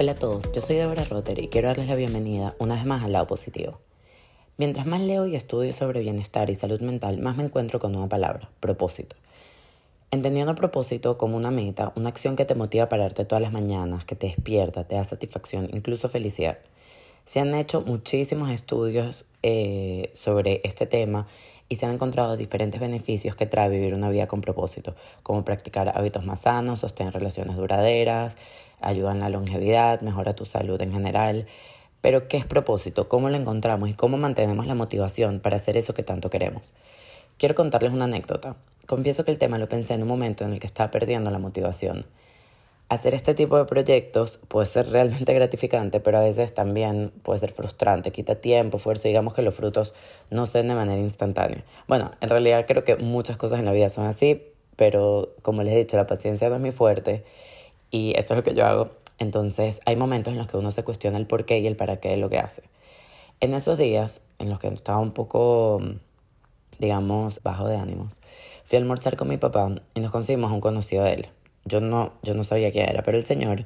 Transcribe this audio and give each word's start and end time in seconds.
Hola 0.00 0.12
a 0.12 0.14
todos, 0.14 0.52
yo 0.52 0.60
soy 0.60 0.76
Deborah 0.76 1.02
Rotter 1.02 1.40
y 1.40 1.48
quiero 1.48 1.66
darles 1.66 1.88
la 1.88 1.96
bienvenida 1.96 2.54
una 2.60 2.76
vez 2.76 2.84
más 2.84 3.02
al 3.02 3.10
lado 3.10 3.26
positivo. 3.26 3.80
Mientras 4.56 4.86
más 4.86 5.00
leo 5.00 5.26
y 5.26 5.34
estudio 5.34 5.72
sobre 5.72 5.98
bienestar 6.02 6.50
y 6.50 6.54
salud 6.54 6.80
mental, 6.82 7.18
más 7.18 7.36
me 7.36 7.42
encuentro 7.42 7.80
con 7.80 7.96
una 7.96 8.08
palabra, 8.08 8.48
propósito. 8.60 9.16
Entendiendo 10.12 10.54
propósito 10.54 11.18
como 11.18 11.36
una 11.36 11.50
meta, 11.50 11.92
una 11.96 12.10
acción 12.10 12.36
que 12.36 12.44
te 12.44 12.54
motiva 12.54 12.84
a 12.84 12.88
pararte 12.88 13.24
todas 13.24 13.42
las 13.42 13.50
mañanas, 13.50 14.04
que 14.04 14.14
te 14.14 14.28
despierta, 14.28 14.84
te 14.84 14.94
da 14.94 15.02
satisfacción, 15.02 15.68
incluso 15.72 16.08
felicidad. 16.08 16.58
Se 17.24 17.40
han 17.40 17.52
hecho 17.52 17.80
muchísimos 17.80 18.50
estudios 18.50 19.24
eh, 19.42 20.12
sobre 20.14 20.60
este 20.62 20.86
tema 20.86 21.26
y 21.68 21.76
se 21.76 21.86
han 21.86 21.92
encontrado 21.92 22.36
diferentes 22.36 22.80
beneficios 22.80 23.36
que 23.36 23.46
trae 23.46 23.68
vivir 23.68 23.94
una 23.94 24.08
vida 24.08 24.26
con 24.26 24.40
propósito, 24.40 24.94
como 25.22 25.44
practicar 25.44 25.92
hábitos 25.96 26.24
más 26.24 26.40
sanos, 26.40 26.80
sostener 26.80 27.12
relaciones 27.12 27.56
duraderas, 27.56 28.36
ayuda 28.80 29.12
en 29.12 29.20
la 29.20 29.28
longevidad, 29.28 30.00
mejora 30.00 30.34
tu 30.34 30.44
salud 30.44 30.80
en 30.80 30.92
general. 30.92 31.46
Pero, 32.00 32.28
¿qué 32.28 32.36
es 32.36 32.46
propósito? 32.46 33.08
¿Cómo 33.08 33.28
lo 33.28 33.36
encontramos 33.36 33.88
y 33.90 33.94
cómo 33.94 34.16
mantenemos 34.16 34.66
la 34.66 34.74
motivación 34.74 35.40
para 35.40 35.56
hacer 35.56 35.76
eso 35.76 35.94
que 35.94 36.04
tanto 36.04 36.30
queremos? 36.30 36.72
Quiero 37.38 37.54
contarles 37.54 37.92
una 37.92 38.04
anécdota. 38.04 38.56
Confieso 38.86 39.24
que 39.24 39.32
el 39.32 39.38
tema 39.38 39.58
lo 39.58 39.68
pensé 39.68 39.94
en 39.94 40.02
un 40.02 40.08
momento 40.08 40.44
en 40.44 40.52
el 40.52 40.60
que 40.60 40.66
estaba 40.66 40.90
perdiendo 40.90 41.30
la 41.30 41.38
motivación. 41.38 42.06
Hacer 42.90 43.14
este 43.14 43.34
tipo 43.34 43.58
de 43.58 43.66
proyectos 43.66 44.38
puede 44.48 44.64
ser 44.64 44.88
realmente 44.90 45.34
gratificante, 45.34 46.00
pero 46.00 46.16
a 46.16 46.22
veces 46.22 46.54
también 46.54 47.12
puede 47.22 47.38
ser 47.38 47.52
frustrante, 47.52 48.12
quita 48.12 48.36
tiempo, 48.36 48.78
fuerza, 48.78 49.08
digamos 49.08 49.34
que 49.34 49.42
los 49.42 49.54
frutos 49.54 49.94
no 50.30 50.46
se 50.46 50.56
den 50.56 50.68
de 50.68 50.74
manera 50.74 50.98
instantánea. 50.98 51.64
Bueno, 51.86 52.12
en 52.22 52.30
realidad 52.30 52.64
creo 52.66 52.84
que 52.84 52.96
muchas 52.96 53.36
cosas 53.36 53.58
en 53.58 53.66
la 53.66 53.72
vida 53.72 53.90
son 53.90 54.06
así, 54.06 54.42
pero 54.76 55.34
como 55.42 55.62
les 55.62 55.74
he 55.74 55.78
dicho, 55.78 55.98
la 55.98 56.06
paciencia 56.06 56.48
no 56.48 56.54
es 56.54 56.62
muy 56.62 56.72
fuerte 56.72 57.24
y 57.90 58.14
esto 58.16 58.32
es 58.32 58.38
lo 58.38 58.42
que 58.42 58.54
yo 58.54 58.64
hago. 58.64 58.88
Entonces 59.18 59.82
hay 59.84 59.96
momentos 59.96 60.32
en 60.32 60.38
los 60.38 60.48
que 60.48 60.56
uno 60.56 60.72
se 60.72 60.82
cuestiona 60.82 61.18
el 61.18 61.26
por 61.26 61.44
qué 61.44 61.58
y 61.58 61.66
el 61.66 61.76
para 61.76 62.00
qué 62.00 62.08
de 62.08 62.16
lo 62.16 62.30
que 62.30 62.38
hace. 62.38 62.62
En 63.40 63.52
esos 63.52 63.76
días 63.76 64.22
en 64.38 64.48
los 64.48 64.60
que 64.60 64.68
estaba 64.68 64.98
un 64.98 65.12
poco, 65.12 65.82
digamos, 66.78 67.42
bajo 67.42 67.68
de 67.68 67.76
ánimos, 67.76 68.18
fui 68.64 68.76
a 68.76 68.80
almorzar 68.80 69.18
con 69.18 69.28
mi 69.28 69.36
papá 69.36 69.70
y 69.92 70.00
nos 70.00 70.10
conseguimos 70.10 70.50
un 70.52 70.62
conocido 70.62 71.04
de 71.04 71.12
él. 71.12 71.28
Yo 71.68 71.80
no, 71.80 72.12
yo 72.22 72.34
no 72.34 72.44
sabía 72.44 72.72
quién 72.72 72.88
era, 72.88 73.02
pero 73.02 73.18
el 73.18 73.24
señor, 73.24 73.64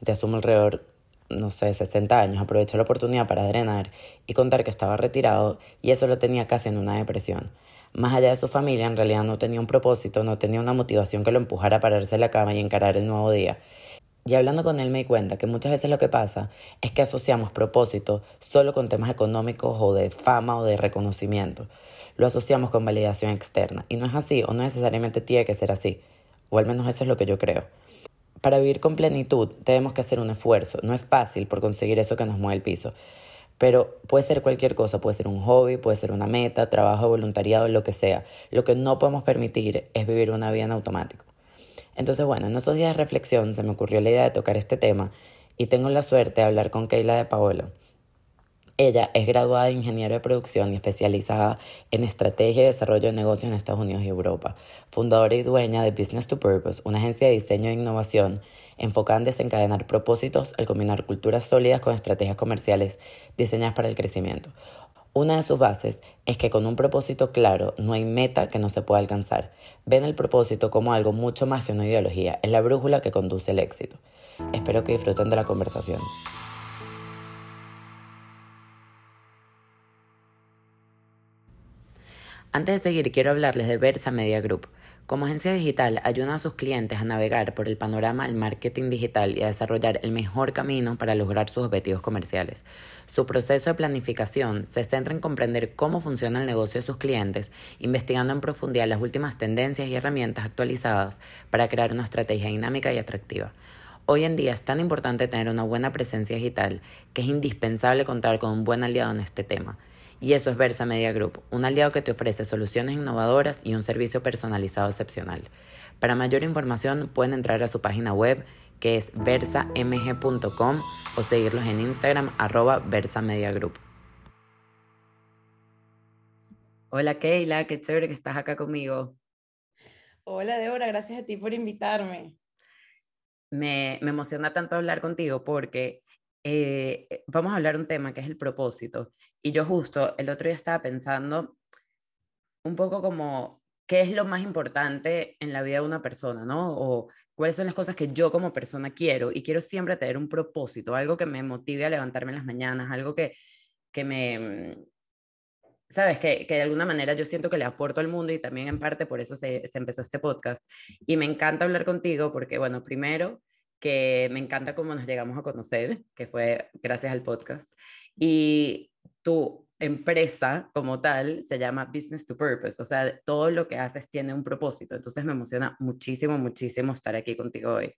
de 0.00 0.12
asumo 0.12 0.36
alrededor, 0.36 0.84
no 1.28 1.50
sé, 1.50 1.72
60 1.72 2.20
años, 2.20 2.42
aprovechó 2.42 2.76
la 2.76 2.82
oportunidad 2.82 3.28
para 3.28 3.46
drenar 3.46 3.90
y 4.26 4.34
contar 4.34 4.64
que 4.64 4.70
estaba 4.70 4.96
retirado 4.96 5.58
y 5.82 5.90
eso 5.92 6.06
lo 6.06 6.18
tenía 6.18 6.46
casi 6.46 6.68
en 6.68 6.78
una 6.78 6.96
depresión. 6.96 7.50
Más 7.94 8.14
allá 8.14 8.30
de 8.30 8.36
su 8.36 8.48
familia, 8.48 8.86
en 8.86 8.96
realidad 8.96 9.22
no 9.22 9.38
tenía 9.38 9.60
un 9.60 9.66
propósito, 9.66 10.24
no 10.24 10.38
tenía 10.38 10.60
una 10.60 10.72
motivación 10.72 11.24
que 11.24 11.30
lo 11.30 11.38
empujara 11.38 11.76
a 11.76 11.80
pararse 11.80 12.14
en 12.14 12.22
la 12.22 12.30
cama 12.30 12.54
y 12.54 12.58
encarar 12.58 12.96
el 12.96 13.06
nuevo 13.06 13.30
día. 13.30 13.58
Y 14.24 14.34
hablando 14.34 14.62
con 14.62 14.78
él 14.78 14.90
me 14.90 15.00
di 15.00 15.04
cuenta 15.04 15.36
que 15.36 15.46
muchas 15.46 15.72
veces 15.72 15.90
lo 15.90 15.98
que 15.98 16.08
pasa 16.08 16.48
es 16.80 16.92
que 16.92 17.02
asociamos 17.02 17.50
propósito 17.50 18.22
solo 18.38 18.72
con 18.72 18.88
temas 18.88 19.10
económicos 19.10 19.76
o 19.80 19.94
de 19.94 20.10
fama 20.10 20.56
o 20.56 20.64
de 20.64 20.76
reconocimiento. 20.76 21.66
Lo 22.16 22.28
asociamos 22.28 22.70
con 22.70 22.84
validación 22.84 23.32
externa. 23.32 23.84
Y 23.88 23.96
no 23.96 24.06
es 24.06 24.14
así 24.14 24.44
o 24.46 24.54
no 24.54 24.62
necesariamente 24.62 25.20
tiene 25.20 25.44
que 25.44 25.54
ser 25.54 25.72
así. 25.72 26.00
O 26.52 26.58
al 26.58 26.66
menos 26.66 26.86
eso 26.86 27.04
es 27.04 27.08
lo 27.08 27.16
que 27.16 27.24
yo 27.24 27.38
creo. 27.38 27.64
Para 28.42 28.58
vivir 28.58 28.78
con 28.78 28.94
plenitud 28.94 29.48
tenemos 29.64 29.94
que 29.94 30.02
hacer 30.02 30.20
un 30.20 30.28
esfuerzo. 30.28 30.80
No 30.82 30.92
es 30.92 31.00
fácil 31.00 31.46
por 31.46 31.62
conseguir 31.62 31.98
eso 31.98 32.14
que 32.14 32.26
nos 32.26 32.38
mueve 32.38 32.56
el 32.56 32.62
piso. 32.62 32.92
Pero 33.56 33.96
puede 34.06 34.22
ser 34.22 34.42
cualquier 34.42 34.74
cosa, 34.74 35.00
puede 35.00 35.16
ser 35.16 35.28
un 35.28 35.40
hobby, 35.40 35.78
puede 35.78 35.96
ser 35.96 36.12
una 36.12 36.26
meta, 36.26 36.68
trabajo, 36.68 37.08
voluntariado, 37.08 37.68
lo 37.68 37.82
que 37.84 37.94
sea. 37.94 38.26
Lo 38.50 38.64
que 38.64 38.74
no 38.74 38.98
podemos 38.98 39.22
permitir 39.22 39.86
es 39.94 40.06
vivir 40.06 40.30
una 40.30 40.52
vida 40.52 40.64
en 40.64 40.72
automático. 40.72 41.24
Entonces, 41.96 42.26
bueno, 42.26 42.48
en 42.48 42.56
esos 42.56 42.74
días 42.74 42.94
de 42.94 43.02
reflexión 43.02 43.54
se 43.54 43.62
me 43.62 43.70
ocurrió 43.70 44.02
la 44.02 44.10
idea 44.10 44.24
de 44.24 44.30
tocar 44.30 44.58
este 44.58 44.76
tema 44.76 45.10
y 45.56 45.68
tengo 45.68 45.88
la 45.88 46.02
suerte 46.02 46.42
de 46.42 46.48
hablar 46.48 46.70
con 46.70 46.86
Keila 46.86 47.16
de 47.16 47.24
Paola. 47.24 47.70
Ella 48.78 49.10
es 49.12 49.26
graduada 49.26 49.66
de 49.66 49.72
ingeniero 49.72 50.14
de 50.14 50.20
producción 50.20 50.72
y 50.72 50.76
especializada 50.76 51.58
en 51.90 52.04
estrategia 52.04 52.62
y 52.62 52.66
desarrollo 52.66 53.08
de 53.08 53.12
negocios 53.12 53.50
en 53.50 53.52
Estados 53.52 53.82
Unidos 53.82 54.02
y 54.02 54.08
Europa, 54.08 54.56
fundadora 54.90 55.34
y 55.34 55.42
dueña 55.42 55.82
de 55.82 55.90
Business 55.90 56.26
to 56.26 56.40
Purpose, 56.40 56.80
una 56.84 56.96
agencia 56.96 57.26
de 57.26 57.34
diseño 57.34 57.68
e 57.68 57.74
innovación 57.74 58.40
enfocada 58.78 59.18
en 59.18 59.24
desencadenar 59.24 59.86
propósitos 59.86 60.54
al 60.56 60.64
combinar 60.64 61.04
culturas 61.04 61.44
sólidas 61.44 61.82
con 61.82 61.94
estrategias 61.94 62.36
comerciales 62.36 62.98
diseñadas 63.36 63.74
para 63.74 63.88
el 63.88 63.94
crecimiento. 63.94 64.50
Una 65.12 65.36
de 65.36 65.42
sus 65.42 65.58
bases 65.58 66.00
es 66.24 66.38
que 66.38 66.48
con 66.48 66.64
un 66.64 66.74
propósito 66.74 67.32
claro 67.32 67.74
no 67.76 67.92
hay 67.92 68.06
meta 68.06 68.48
que 68.48 68.58
no 68.58 68.70
se 68.70 68.80
pueda 68.80 69.00
alcanzar. 69.00 69.52
Ven 69.84 70.04
el 70.04 70.14
propósito 70.14 70.70
como 70.70 70.94
algo 70.94 71.12
mucho 71.12 71.46
más 71.46 71.66
que 71.66 71.72
una 71.72 71.86
ideología, 71.86 72.40
es 72.42 72.50
la 72.50 72.62
brújula 72.62 73.02
que 73.02 73.10
conduce 73.10 73.50
al 73.50 73.58
éxito. 73.58 73.98
Espero 74.54 74.82
que 74.82 74.92
disfruten 74.92 75.28
de 75.28 75.36
la 75.36 75.44
conversación. 75.44 76.00
Antes 82.54 82.82
de 82.82 82.90
seguir, 82.90 83.10
quiero 83.12 83.30
hablarles 83.30 83.66
de 83.66 83.78
Versa 83.78 84.10
Media 84.10 84.42
Group. 84.42 84.68
Como 85.06 85.24
agencia 85.24 85.54
digital, 85.54 86.02
ayuda 86.04 86.34
a 86.34 86.38
sus 86.38 86.52
clientes 86.52 87.00
a 87.00 87.04
navegar 87.04 87.54
por 87.54 87.66
el 87.66 87.78
panorama 87.78 88.26
del 88.26 88.36
marketing 88.36 88.90
digital 88.90 89.38
y 89.38 89.42
a 89.42 89.46
desarrollar 89.46 90.00
el 90.02 90.12
mejor 90.12 90.52
camino 90.52 90.98
para 90.98 91.14
lograr 91.14 91.48
sus 91.48 91.64
objetivos 91.64 92.02
comerciales. 92.02 92.62
Su 93.06 93.24
proceso 93.24 93.70
de 93.70 93.74
planificación 93.74 94.66
se 94.66 94.84
centra 94.84 95.14
en 95.14 95.20
comprender 95.20 95.74
cómo 95.74 96.02
funciona 96.02 96.40
el 96.40 96.46
negocio 96.46 96.82
de 96.82 96.86
sus 96.86 96.98
clientes, 96.98 97.50
investigando 97.78 98.34
en 98.34 98.42
profundidad 98.42 98.86
las 98.86 99.00
últimas 99.00 99.38
tendencias 99.38 99.88
y 99.88 99.94
herramientas 99.94 100.44
actualizadas 100.44 101.20
para 101.48 101.70
crear 101.70 101.90
una 101.92 102.04
estrategia 102.04 102.48
dinámica 102.48 102.92
y 102.92 102.98
atractiva. 102.98 103.54
Hoy 104.04 104.24
en 104.24 104.36
día 104.36 104.52
es 104.52 104.60
tan 104.60 104.78
importante 104.78 105.26
tener 105.26 105.48
una 105.48 105.62
buena 105.62 105.94
presencia 105.94 106.36
digital 106.36 106.82
que 107.14 107.22
es 107.22 107.28
indispensable 107.28 108.04
contar 108.04 108.38
con 108.38 108.50
un 108.50 108.64
buen 108.64 108.84
aliado 108.84 109.10
en 109.10 109.20
este 109.20 109.42
tema. 109.42 109.78
Y 110.22 110.34
eso 110.34 110.50
es 110.50 110.56
Versa 110.56 110.86
Media 110.86 111.12
Group, 111.12 111.42
un 111.50 111.64
aliado 111.64 111.90
que 111.90 112.00
te 112.00 112.12
ofrece 112.12 112.44
soluciones 112.44 112.94
innovadoras 112.94 113.58
y 113.64 113.74
un 113.74 113.82
servicio 113.82 114.22
personalizado 114.22 114.88
excepcional. 114.88 115.42
Para 115.98 116.14
mayor 116.14 116.44
información 116.44 117.10
pueden 117.12 117.34
entrar 117.34 117.60
a 117.60 117.66
su 117.66 117.80
página 117.80 118.14
web 118.14 118.44
que 118.78 118.96
es 118.96 119.10
versamg.com 119.14 120.80
o 121.16 121.22
seguirlos 121.22 121.66
en 121.66 121.80
Instagram 121.80 122.30
arroba 122.38 122.78
Versa 122.78 123.20
Media 123.20 123.50
Group. 123.50 123.72
Hola 126.90 127.18
Keila, 127.18 127.66
qué 127.66 127.80
chévere 127.80 128.06
que 128.06 128.14
estás 128.14 128.36
acá 128.36 128.54
conmigo. 128.54 129.16
Hola 130.22 130.56
Débora, 130.58 130.86
gracias 130.86 131.20
a 131.20 131.26
ti 131.26 131.36
por 131.36 131.52
invitarme. 131.52 132.36
Me, 133.50 133.98
me 134.02 134.10
emociona 134.10 134.52
tanto 134.52 134.76
hablar 134.76 135.00
contigo 135.00 135.42
porque 135.42 136.04
eh, 136.44 137.06
eh, 137.10 137.24
vamos 137.26 137.52
a 137.52 137.56
hablar 137.56 137.76
un 137.76 137.86
tema 137.86 138.12
que 138.12 138.20
es 138.20 138.26
el 138.26 138.36
propósito. 138.36 139.12
Y 139.42 139.52
yo 139.52 139.64
justo 139.64 140.14
el 140.18 140.28
otro 140.28 140.48
día 140.48 140.56
estaba 140.56 140.82
pensando 140.82 141.56
un 142.64 142.76
poco 142.76 143.02
como 143.02 143.62
qué 143.86 144.00
es 144.02 144.12
lo 144.12 144.24
más 144.24 144.42
importante 144.42 145.36
en 145.40 145.52
la 145.52 145.62
vida 145.62 145.80
de 145.80 145.86
una 145.86 146.02
persona, 146.02 146.44
¿no? 146.44 146.74
O 146.76 147.08
cuáles 147.34 147.56
son 147.56 147.66
las 147.66 147.74
cosas 147.74 147.96
que 147.96 148.12
yo 148.12 148.30
como 148.32 148.52
persona 148.52 148.94
quiero. 148.94 149.30
Y 149.32 149.42
quiero 149.42 149.60
siempre 149.60 149.96
tener 149.96 150.16
un 150.16 150.28
propósito, 150.28 150.94
algo 150.94 151.16
que 151.16 151.26
me 151.26 151.42
motive 151.42 151.84
a 151.84 151.90
levantarme 151.90 152.32
en 152.32 152.36
las 152.36 152.44
mañanas, 152.44 152.90
algo 152.90 153.14
que, 153.14 153.34
que 153.92 154.04
me... 154.04 154.38
Mm, 154.38 154.84
Sabes, 155.90 156.18
que, 156.18 156.46
que 156.46 156.54
de 156.54 156.62
alguna 156.62 156.86
manera 156.86 157.12
yo 157.12 157.26
siento 157.26 157.50
que 157.50 157.58
le 157.58 157.66
aporto 157.66 158.00
al 158.00 158.08
mundo 158.08 158.32
y 158.32 158.38
también 158.38 158.66
en 158.66 158.78
parte 158.78 159.04
por 159.04 159.20
eso 159.20 159.36
se, 159.36 159.66
se 159.66 159.76
empezó 159.78 160.00
este 160.00 160.18
podcast. 160.18 160.64
Y 161.06 161.18
me 161.18 161.26
encanta 161.26 161.66
hablar 161.66 161.84
contigo 161.84 162.32
porque, 162.32 162.56
bueno, 162.56 162.82
primero 162.82 163.42
que 163.82 164.28
me 164.30 164.38
encanta 164.38 164.76
cómo 164.76 164.94
nos 164.94 165.06
llegamos 165.06 165.36
a 165.36 165.42
conocer, 165.42 166.04
que 166.14 166.28
fue 166.28 166.70
gracias 166.74 167.12
al 167.12 167.24
podcast. 167.24 167.68
Y 168.16 168.92
tu 169.22 169.68
empresa 169.80 170.70
como 170.72 171.00
tal 171.00 171.42
se 171.42 171.58
llama 171.58 171.90
Business 171.92 172.24
to 172.24 172.36
Purpose, 172.36 172.80
o 172.80 172.84
sea, 172.84 173.20
todo 173.24 173.50
lo 173.50 173.66
que 173.66 173.76
haces 173.76 174.08
tiene 174.08 174.32
un 174.32 174.44
propósito. 174.44 174.94
Entonces 174.94 175.24
me 175.24 175.32
emociona 175.32 175.76
muchísimo, 175.80 176.38
muchísimo 176.38 176.92
estar 176.92 177.16
aquí 177.16 177.36
contigo 177.36 177.74
hoy. 177.74 177.92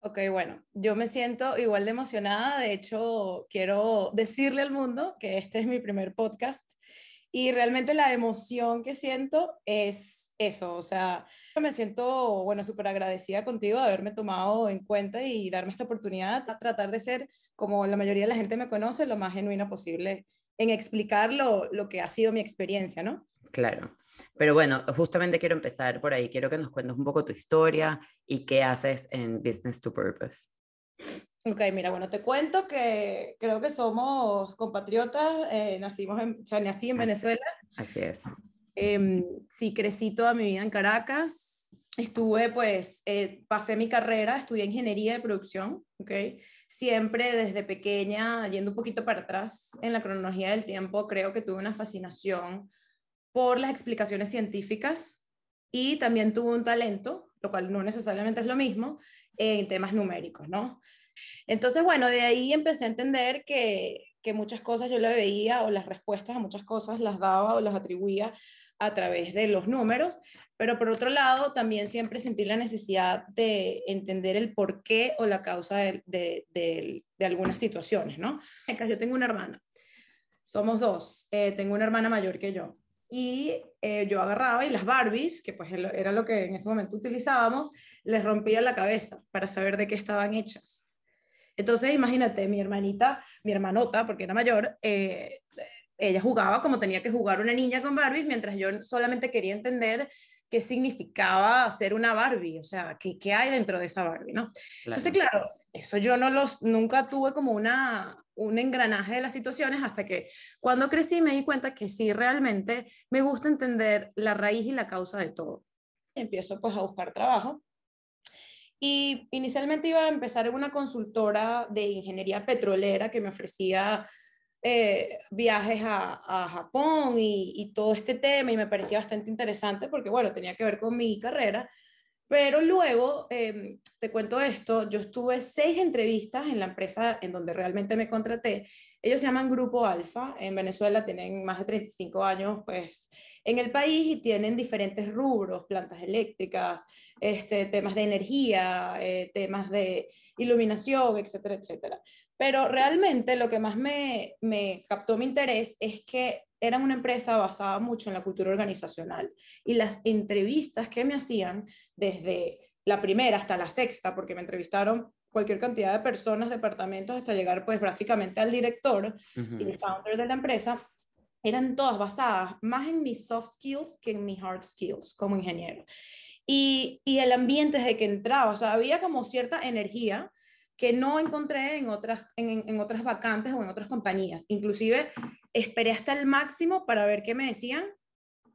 Ok, 0.00 0.18
bueno, 0.30 0.62
yo 0.74 0.94
me 0.94 1.06
siento 1.06 1.56
igual 1.56 1.86
de 1.86 1.92
emocionada. 1.92 2.60
De 2.60 2.74
hecho, 2.74 3.46
quiero 3.48 4.10
decirle 4.12 4.60
al 4.60 4.70
mundo 4.70 5.16
que 5.18 5.38
este 5.38 5.60
es 5.60 5.66
mi 5.66 5.78
primer 5.78 6.14
podcast 6.14 6.70
y 7.32 7.50
realmente 7.50 7.94
la 7.94 8.12
emoción 8.12 8.84
que 8.84 8.94
siento 8.94 9.54
es 9.64 10.30
eso, 10.36 10.74
o 10.74 10.82
sea, 10.82 11.26
me 11.60 11.72
siento, 11.72 12.44
bueno, 12.44 12.64
súper 12.64 12.88
agradecida 12.88 13.44
contigo 13.44 13.78
de 13.78 13.84
haberme 13.84 14.12
tomado 14.12 14.68
en 14.68 14.84
cuenta 14.84 15.22
y 15.22 15.50
darme 15.50 15.72
esta 15.72 15.84
oportunidad 15.84 16.48
a 16.48 16.58
tratar 16.58 16.90
de 16.90 17.00
ser, 17.00 17.28
como 17.56 17.86
la 17.86 17.96
mayoría 17.96 18.24
de 18.24 18.28
la 18.28 18.36
gente 18.36 18.56
me 18.56 18.68
conoce, 18.68 19.06
lo 19.06 19.16
más 19.16 19.34
genuina 19.34 19.68
posible 19.68 20.26
en 20.58 20.70
explicar 20.70 21.32
lo, 21.32 21.72
lo 21.72 21.88
que 21.88 22.00
ha 22.00 22.08
sido 22.08 22.32
mi 22.32 22.40
experiencia, 22.40 23.02
¿no? 23.02 23.26
Claro. 23.50 23.96
Pero 24.36 24.54
bueno, 24.54 24.84
justamente 24.96 25.38
quiero 25.38 25.54
empezar 25.54 26.00
por 26.00 26.12
ahí. 26.12 26.28
Quiero 26.28 26.50
que 26.50 26.58
nos 26.58 26.70
cuentes 26.70 26.96
un 26.96 27.04
poco 27.04 27.24
tu 27.24 27.32
historia 27.32 28.00
y 28.26 28.44
qué 28.44 28.62
haces 28.62 29.08
en 29.10 29.42
Business 29.42 29.80
to 29.80 29.92
Purpose. 29.92 30.48
Ok, 31.44 31.60
mira, 31.72 31.90
bueno, 31.90 32.08
te 32.08 32.22
cuento 32.22 32.66
que 32.66 33.36
creo 33.38 33.60
que 33.60 33.70
somos 33.70 34.56
compatriotas, 34.56 35.46
eh, 35.50 35.78
nacimos 35.78 36.20
en, 36.20 36.40
o 36.42 36.46
sea, 36.46 36.58
nací 36.60 36.90
en 36.90 36.96
Venezuela. 36.96 37.44
Así 37.76 38.00
es. 38.00 38.22
Eh, 38.76 39.24
sí, 39.48 39.72
crecí 39.72 40.14
toda 40.14 40.34
mi 40.34 40.44
vida 40.44 40.62
en 40.62 40.70
Caracas. 40.70 41.50
estuve, 41.96 42.52
pues, 42.52 43.02
eh, 43.06 43.44
pasé 43.46 43.76
mi 43.76 43.88
carrera, 43.88 44.36
estudié 44.36 44.64
ingeniería 44.64 45.12
de 45.12 45.20
producción, 45.20 45.84
¿ok? 45.98 46.10
Siempre 46.68 47.32
desde 47.36 47.62
pequeña, 47.62 48.48
yendo 48.48 48.72
un 48.72 48.74
poquito 48.74 49.04
para 49.04 49.20
atrás 49.20 49.70
en 49.80 49.92
la 49.92 50.02
cronología 50.02 50.50
del 50.50 50.64
tiempo, 50.64 51.06
creo 51.06 51.32
que 51.32 51.40
tuve 51.40 51.58
una 51.58 51.72
fascinación 51.72 52.68
por 53.30 53.60
las 53.60 53.70
explicaciones 53.70 54.30
científicas 54.30 55.24
y 55.70 55.96
también 55.96 56.34
tuve 56.34 56.54
un 56.54 56.64
talento, 56.64 57.28
lo 57.40 57.52
cual 57.52 57.70
no 57.72 57.84
necesariamente 57.84 58.40
es 58.40 58.46
lo 58.46 58.56
mismo, 58.56 58.98
en 59.36 59.68
temas 59.68 59.92
numéricos, 59.92 60.48
¿no? 60.48 60.80
Entonces, 61.46 61.84
bueno, 61.84 62.08
de 62.08 62.22
ahí 62.22 62.52
empecé 62.52 62.86
a 62.86 62.88
entender 62.88 63.44
que, 63.44 64.04
que 64.24 64.32
muchas 64.32 64.60
cosas 64.62 64.90
yo 64.90 64.98
le 64.98 65.14
veía 65.14 65.62
o 65.62 65.70
las 65.70 65.86
respuestas 65.86 66.34
a 66.34 66.40
muchas 66.40 66.64
cosas 66.64 66.98
las 66.98 67.20
daba 67.20 67.54
o 67.54 67.60
las 67.60 67.74
atribuía 67.74 68.34
a 68.84 68.94
través 68.94 69.34
de 69.34 69.48
los 69.48 69.68
números, 69.68 70.20
pero 70.56 70.78
por 70.78 70.88
otro 70.88 71.10
lado 71.10 71.52
también 71.52 71.88
siempre 71.88 72.20
sentí 72.20 72.44
la 72.44 72.56
necesidad 72.56 73.26
de 73.28 73.82
entender 73.86 74.36
el 74.36 74.54
porqué 74.54 75.14
o 75.18 75.26
la 75.26 75.42
causa 75.42 75.76
de, 75.78 76.02
de, 76.06 77.02
de, 77.18 77.24
algunas 77.26 77.58
situaciones, 77.58 78.18
¿no? 78.18 78.40
Yo 78.66 78.98
tengo 78.98 79.14
una 79.14 79.26
hermana, 79.26 79.60
somos 80.44 80.80
dos, 80.80 81.26
eh, 81.30 81.52
tengo 81.52 81.74
una 81.74 81.84
hermana 81.84 82.08
mayor 82.08 82.38
que 82.38 82.52
yo, 82.52 82.76
y 83.10 83.62
eh, 83.80 84.06
yo 84.08 84.20
agarraba 84.22 84.64
y 84.64 84.70
las 84.70 84.84
Barbies, 84.84 85.42
que 85.42 85.52
pues 85.52 85.70
era 85.72 86.12
lo 86.12 86.24
que 86.24 86.44
en 86.44 86.54
ese 86.54 86.68
momento 86.68 86.96
utilizábamos, 86.96 87.70
les 88.02 88.24
rompía 88.24 88.60
la 88.60 88.74
cabeza 88.74 89.22
para 89.30 89.48
saber 89.48 89.76
de 89.76 89.86
qué 89.86 89.94
estaban 89.94 90.34
hechas. 90.34 90.90
Entonces, 91.56 91.94
imagínate, 91.94 92.48
mi 92.48 92.60
hermanita, 92.60 93.24
mi 93.44 93.52
hermanota, 93.52 94.06
porque 94.06 94.24
era 94.24 94.34
mayor, 94.34 94.76
eh, 94.82 95.42
ella 95.98 96.20
jugaba 96.20 96.62
como 96.62 96.78
tenía 96.78 97.02
que 97.02 97.10
jugar 97.10 97.40
una 97.40 97.52
niña 97.52 97.82
con 97.82 97.94
Barbies, 97.94 98.26
mientras 98.26 98.56
yo 98.56 98.82
solamente 98.82 99.30
quería 99.30 99.54
entender 99.54 100.10
qué 100.50 100.60
significaba 100.60 101.70
ser 101.70 101.94
una 101.94 102.14
Barbie, 102.14 102.58
o 102.60 102.64
sea, 102.64 102.96
qué, 102.98 103.18
qué 103.18 103.32
hay 103.32 103.50
dentro 103.50 103.78
de 103.78 103.86
esa 103.86 104.04
Barbie, 104.04 104.32
¿no? 104.32 104.50
Entonces, 104.84 105.12
claro, 105.12 105.50
eso 105.72 105.98
yo 105.98 106.16
no 106.16 106.30
los, 106.30 106.62
nunca 106.62 107.08
tuve 107.08 107.32
como 107.32 107.52
una, 107.52 108.24
un 108.36 108.58
engranaje 108.58 109.16
de 109.16 109.22
las 109.22 109.32
situaciones 109.32 109.82
hasta 109.82 110.04
que 110.04 110.28
cuando 110.60 110.88
crecí 110.88 111.20
me 111.20 111.32
di 111.32 111.44
cuenta 111.44 111.74
que 111.74 111.88
sí, 111.88 112.12
realmente 112.12 112.86
me 113.10 113.22
gusta 113.22 113.48
entender 113.48 114.12
la 114.14 114.34
raíz 114.34 114.66
y 114.66 114.72
la 114.72 114.86
causa 114.86 115.18
de 115.18 115.30
todo. 115.30 115.64
Empiezo 116.14 116.60
pues 116.60 116.76
a 116.76 116.82
buscar 116.82 117.12
trabajo 117.12 117.62
y 118.78 119.28
inicialmente 119.30 119.88
iba 119.88 120.04
a 120.04 120.08
empezar 120.08 120.46
en 120.46 120.54
una 120.54 120.70
consultora 120.70 121.66
de 121.70 121.82
ingeniería 121.82 122.44
petrolera 122.44 123.10
que 123.10 123.20
me 123.20 123.30
ofrecía 123.30 124.08
eh, 124.66 125.18
viajes 125.30 125.82
a, 125.84 126.48
Japón 126.48 127.18
y, 127.18 127.52
y, 127.54 127.74
todo 127.74 127.92
este 127.92 128.14
tema 128.14 128.50
y 128.50 128.56
me 128.56 128.66
parecía 128.66 128.98
bastante 128.98 129.28
interesante 129.30 129.88
porque, 129.88 130.08
bueno, 130.08 130.32
tenía 130.32 130.54
que 130.56 130.64
ver 130.64 130.80
con 130.80 130.96
mi 130.96 131.20
carrera. 131.20 131.68
Pero 132.26 132.62
luego, 132.62 133.26
em, 133.28 133.78
te 134.00 134.10
cuento 134.10 134.40
esto, 134.40 134.88
yo 134.88 134.98
estuve 135.00 135.40
seis 135.42 135.76
entrevistas 135.78 136.46
en 136.46 136.58
la 136.58 136.66
empresa 136.66 137.18
en 137.20 137.32
donde 137.32 137.52
realmente 137.52 137.96
me 137.96 138.08
contraté. 138.08 138.66
Ellos 139.02 139.20
se 139.20 139.26
llaman 139.26 139.50
Grupo 139.50 139.84
Alfa, 139.84 140.34
en 140.40 140.54
Venezuela 140.54 141.04
tienen 141.04 141.44
más 141.44 141.58
de 141.58 141.66
35 141.66 142.24
años 142.24 142.62
pues, 142.64 143.10
en 143.44 143.58
el 143.58 143.70
país 143.70 144.06
y 144.06 144.16
tienen 144.22 144.56
diferentes 144.56 145.12
rubros, 145.12 145.66
plantas 145.66 146.02
eléctricas, 146.02 146.82
este, 147.20 147.66
temas 147.66 147.94
de 147.94 148.02
energía, 148.02 148.96
eh, 149.00 149.30
temas 149.34 149.70
de 149.70 150.08
iluminación, 150.38 151.18
etcétera, 151.18 151.56
etcétera. 151.56 152.00
Pero 152.36 152.68
realmente 152.68 153.36
lo 153.36 153.48
que 153.48 153.58
más 153.58 153.76
me, 153.76 154.34
me 154.40 154.86
captó 154.88 155.16
mi 155.16 155.24
interés 155.24 155.76
es 155.78 156.04
que 156.04 156.42
eran 156.60 156.82
una 156.82 156.94
empresa 156.94 157.36
basada 157.36 157.78
mucho 157.78 158.10
en 158.10 158.14
la 158.14 158.24
cultura 158.24 158.50
organizacional 158.50 159.32
y 159.64 159.74
las 159.74 160.00
entrevistas 160.04 160.88
que 160.88 161.04
me 161.04 161.14
hacían 161.14 161.66
desde 161.94 162.70
la 162.84 163.00
primera 163.00 163.36
hasta 163.36 163.56
la 163.56 163.68
sexta, 163.70 164.14
porque 164.14 164.34
me 164.34 164.40
entrevistaron 164.40 165.12
cualquier 165.30 165.58
cantidad 165.58 165.92
de 165.92 166.00
personas, 166.00 166.48
departamentos, 166.48 167.16
hasta 167.16 167.34
llegar 167.34 167.64
pues 167.64 167.80
básicamente 167.80 168.40
al 168.40 168.52
director 168.52 169.16
y 169.34 169.62
el 169.64 169.78
founder 169.78 170.16
de 170.16 170.26
la 170.26 170.34
empresa, 170.34 170.88
eran 171.42 171.76
todas 171.76 171.98
basadas 171.98 172.54
más 172.62 172.88
en 172.88 173.02
mis 173.02 173.26
soft 173.26 173.54
skills 173.54 173.98
que 174.00 174.12
en 174.12 174.24
mis 174.24 174.42
hard 174.42 174.62
skills 174.62 175.14
como 175.14 175.36
ingeniero. 175.36 175.84
Y, 176.46 177.02
y 177.04 177.18
el 177.18 177.32
ambiente 177.32 177.78
desde 177.78 177.96
que 177.96 178.04
entraba, 178.04 178.52
o 178.52 178.56
sea, 178.56 178.72
había 178.72 179.00
como 179.00 179.24
cierta 179.24 179.60
energía 179.60 180.30
que 180.76 180.92
no 180.92 181.20
encontré 181.20 181.78
en 181.78 181.88
otras, 181.88 182.24
en, 182.36 182.64
en, 182.68 182.80
otras 182.80 183.04
vacantes 183.04 183.52
o 183.52 183.62
en 183.62 183.68
otras 183.68 183.86
compañías. 183.86 184.44
Inclusive 184.48 185.10
esperé 185.52 185.92
hasta 185.92 186.12
el 186.12 186.26
máximo 186.26 186.84
para 186.84 187.06
ver 187.06 187.22
qué 187.22 187.34
me 187.34 187.46
decían, 187.46 187.84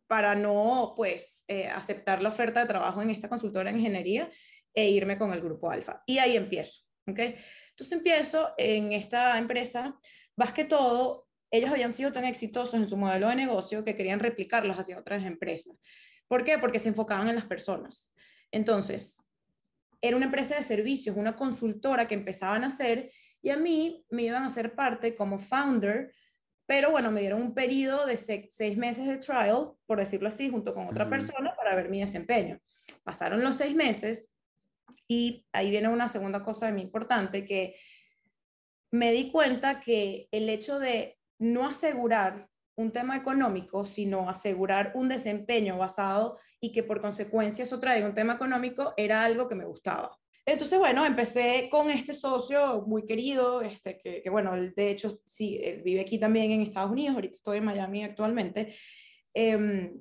para 0.10 0.34
no 0.34 0.94
pues 0.96 1.46
eh, 1.48 1.68
aceptar 1.68 2.22
la 2.22 2.30
oferta 2.30 2.60
de 2.60 2.66
trabajo 2.66 3.02
en 3.02 3.12
esta 3.12 3.30
consultora 3.30 3.70
en 3.70 3.78
ingeniería 3.78 4.30
e 4.74 4.90
irme 4.90 5.18
con 5.18 5.32
el 5.34 5.42
grupo 5.42 5.70
Alfa. 5.70 6.02
Y 6.08 6.18
ahí 6.18 6.36
empiezo. 6.36 6.82
¿okay? 7.08 7.36
Entonces 7.70 7.92
empiezo 7.96 8.50
en 8.58 8.92
esta 8.92 9.38
empresa, 9.38 9.96
más 10.36 10.52
que 10.52 10.66
todo, 10.66 11.28
ellos 11.52 11.70
habían 11.70 11.94
sido 11.94 12.12
tan 12.12 12.26
exitosos 12.26 12.74
en 12.74 12.90
su 12.90 12.98
modelo 12.98 13.30
de 13.30 13.36
negocio 13.36 13.86
que 13.86 13.96
querían 13.96 14.20
replicarlos 14.20 14.78
hacia 14.78 14.98
otras 14.98 15.24
empresas. 15.24 15.78
¿Por 16.28 16.44
qué? 16.44 16.58
Porque 16.58 16.80
se 16.80 16.90
enfocaban 16.90 17.30
en 17.30 17.36
las 17.36 17.46
personas. 17.46 18.12
Entonces, 18.52 19.19
era 20.02 20.16
una 20.16 20.26
empresa 20.26 20.56
de 20.56 20.64
servicios, 20.64 21.18
una 21.18 21.36
consultora 21.36 22.08
que 22.08 22.16
empezaban 22.16 22.64
a 22.64 22.68
hacer 22.68 23.12
y 23.42 23.50
a 23.50 23.58
mí 23.58 24.06
me 24.10 24.24
iban 24.24 24.44
a 24.44 24.48
hacer 24.48 24.76
parte 24.76 25.16
como 25.16 25.40
founder, 25.40 26.14
pero 26.66 26.92
bueno, 26.92 27.12
me 27.12 27.22
dieron 27.22 27.42
un 27.42 27.54
periodo 27.54 28.06
de 28.06 28.18
seis 28.18 28.78
meses 28.78 29.08
de 29.08 29.18
trial, 29.18 29.72
por 29.86 29.98
decirlo 30.00 30.28
así, 30.28 30.50
junto 30.50 30.74
con 30.74 30.88
otra 30.88 31.10
persona 31.10 31.56
para 31.56 31.76
ver 31.76 31.90
mi 31.90 32.00
desempeño. 32.00 32.60
Pasaron 33.04 33.44
los 33.44 33.56
seis 33.56 33.76
meses 33.76 34.32
y 35.08 35.46
ahí 35.52 35.72
viene 35.72 35.90
una 35.90 36.08
segunda 36.08 36.44
cosa 36.44 36.72
muy 36.72 36.82
importante 36.82 37.44
que 37.44 37.76
me 38.92 39.12
di 39.12 39.32
cuenta 39.32 39.80
que 39.80 40.28
el 40.32 40.50
hecho 40.50 40.80
de 40.80 41.18
no 41.40 41.68
asegurar 41.68 42.48
un 42.80 42.92
tema 42.92 43.18
económico, 43.18 43.84
sino 43.84 44.30
asegurar 44.30 44.94
un 44.96 45.10
desempeño 45.10 45.78
basado 45.78 46.38
y 46.62 46.72
que 46.72 46.82
por 46.82 47.02
consecuencia 47.02 47.64
eso 47.64 47.78
traiga 47.78 48.08
un 48.08 48.16
tema 48.16 48.36
económico, 48.36 48.94
era 48.96 49.26
algo 49.26 49.50
que 49.50 49.56
me 49.56 49.66
gustaba. 49.66 50.18
Entonces, 50.46 50.80
bueno, 50.80 51.06
empecé 51.06 51.68
con 51.70 51.90
este 51.90 52.14
socio 52.14 52.84
muy 52.88 53.06
querido, 53.06 53.62
este, 53.62 54.00
que, 54.00 54.30
bueno, 54.30 54.56
de 54.56 54.92
hecho, 54.92 55.20
sí, 55.28 55.60
él 55.62 55.82
vive 55.84 56.00
aquí 56.00 56.18
también 56.18 56.52
en 56.52 56.62
Estados 56.62 56.92
Unidos, 56.92 57.16
ahorita 57.16 57.36
estoy 57.36 57.58
en 57.58 57.66
Miami 57.66 58.06
actualmente. 58.06 58.74
Eh, 59.34 59.92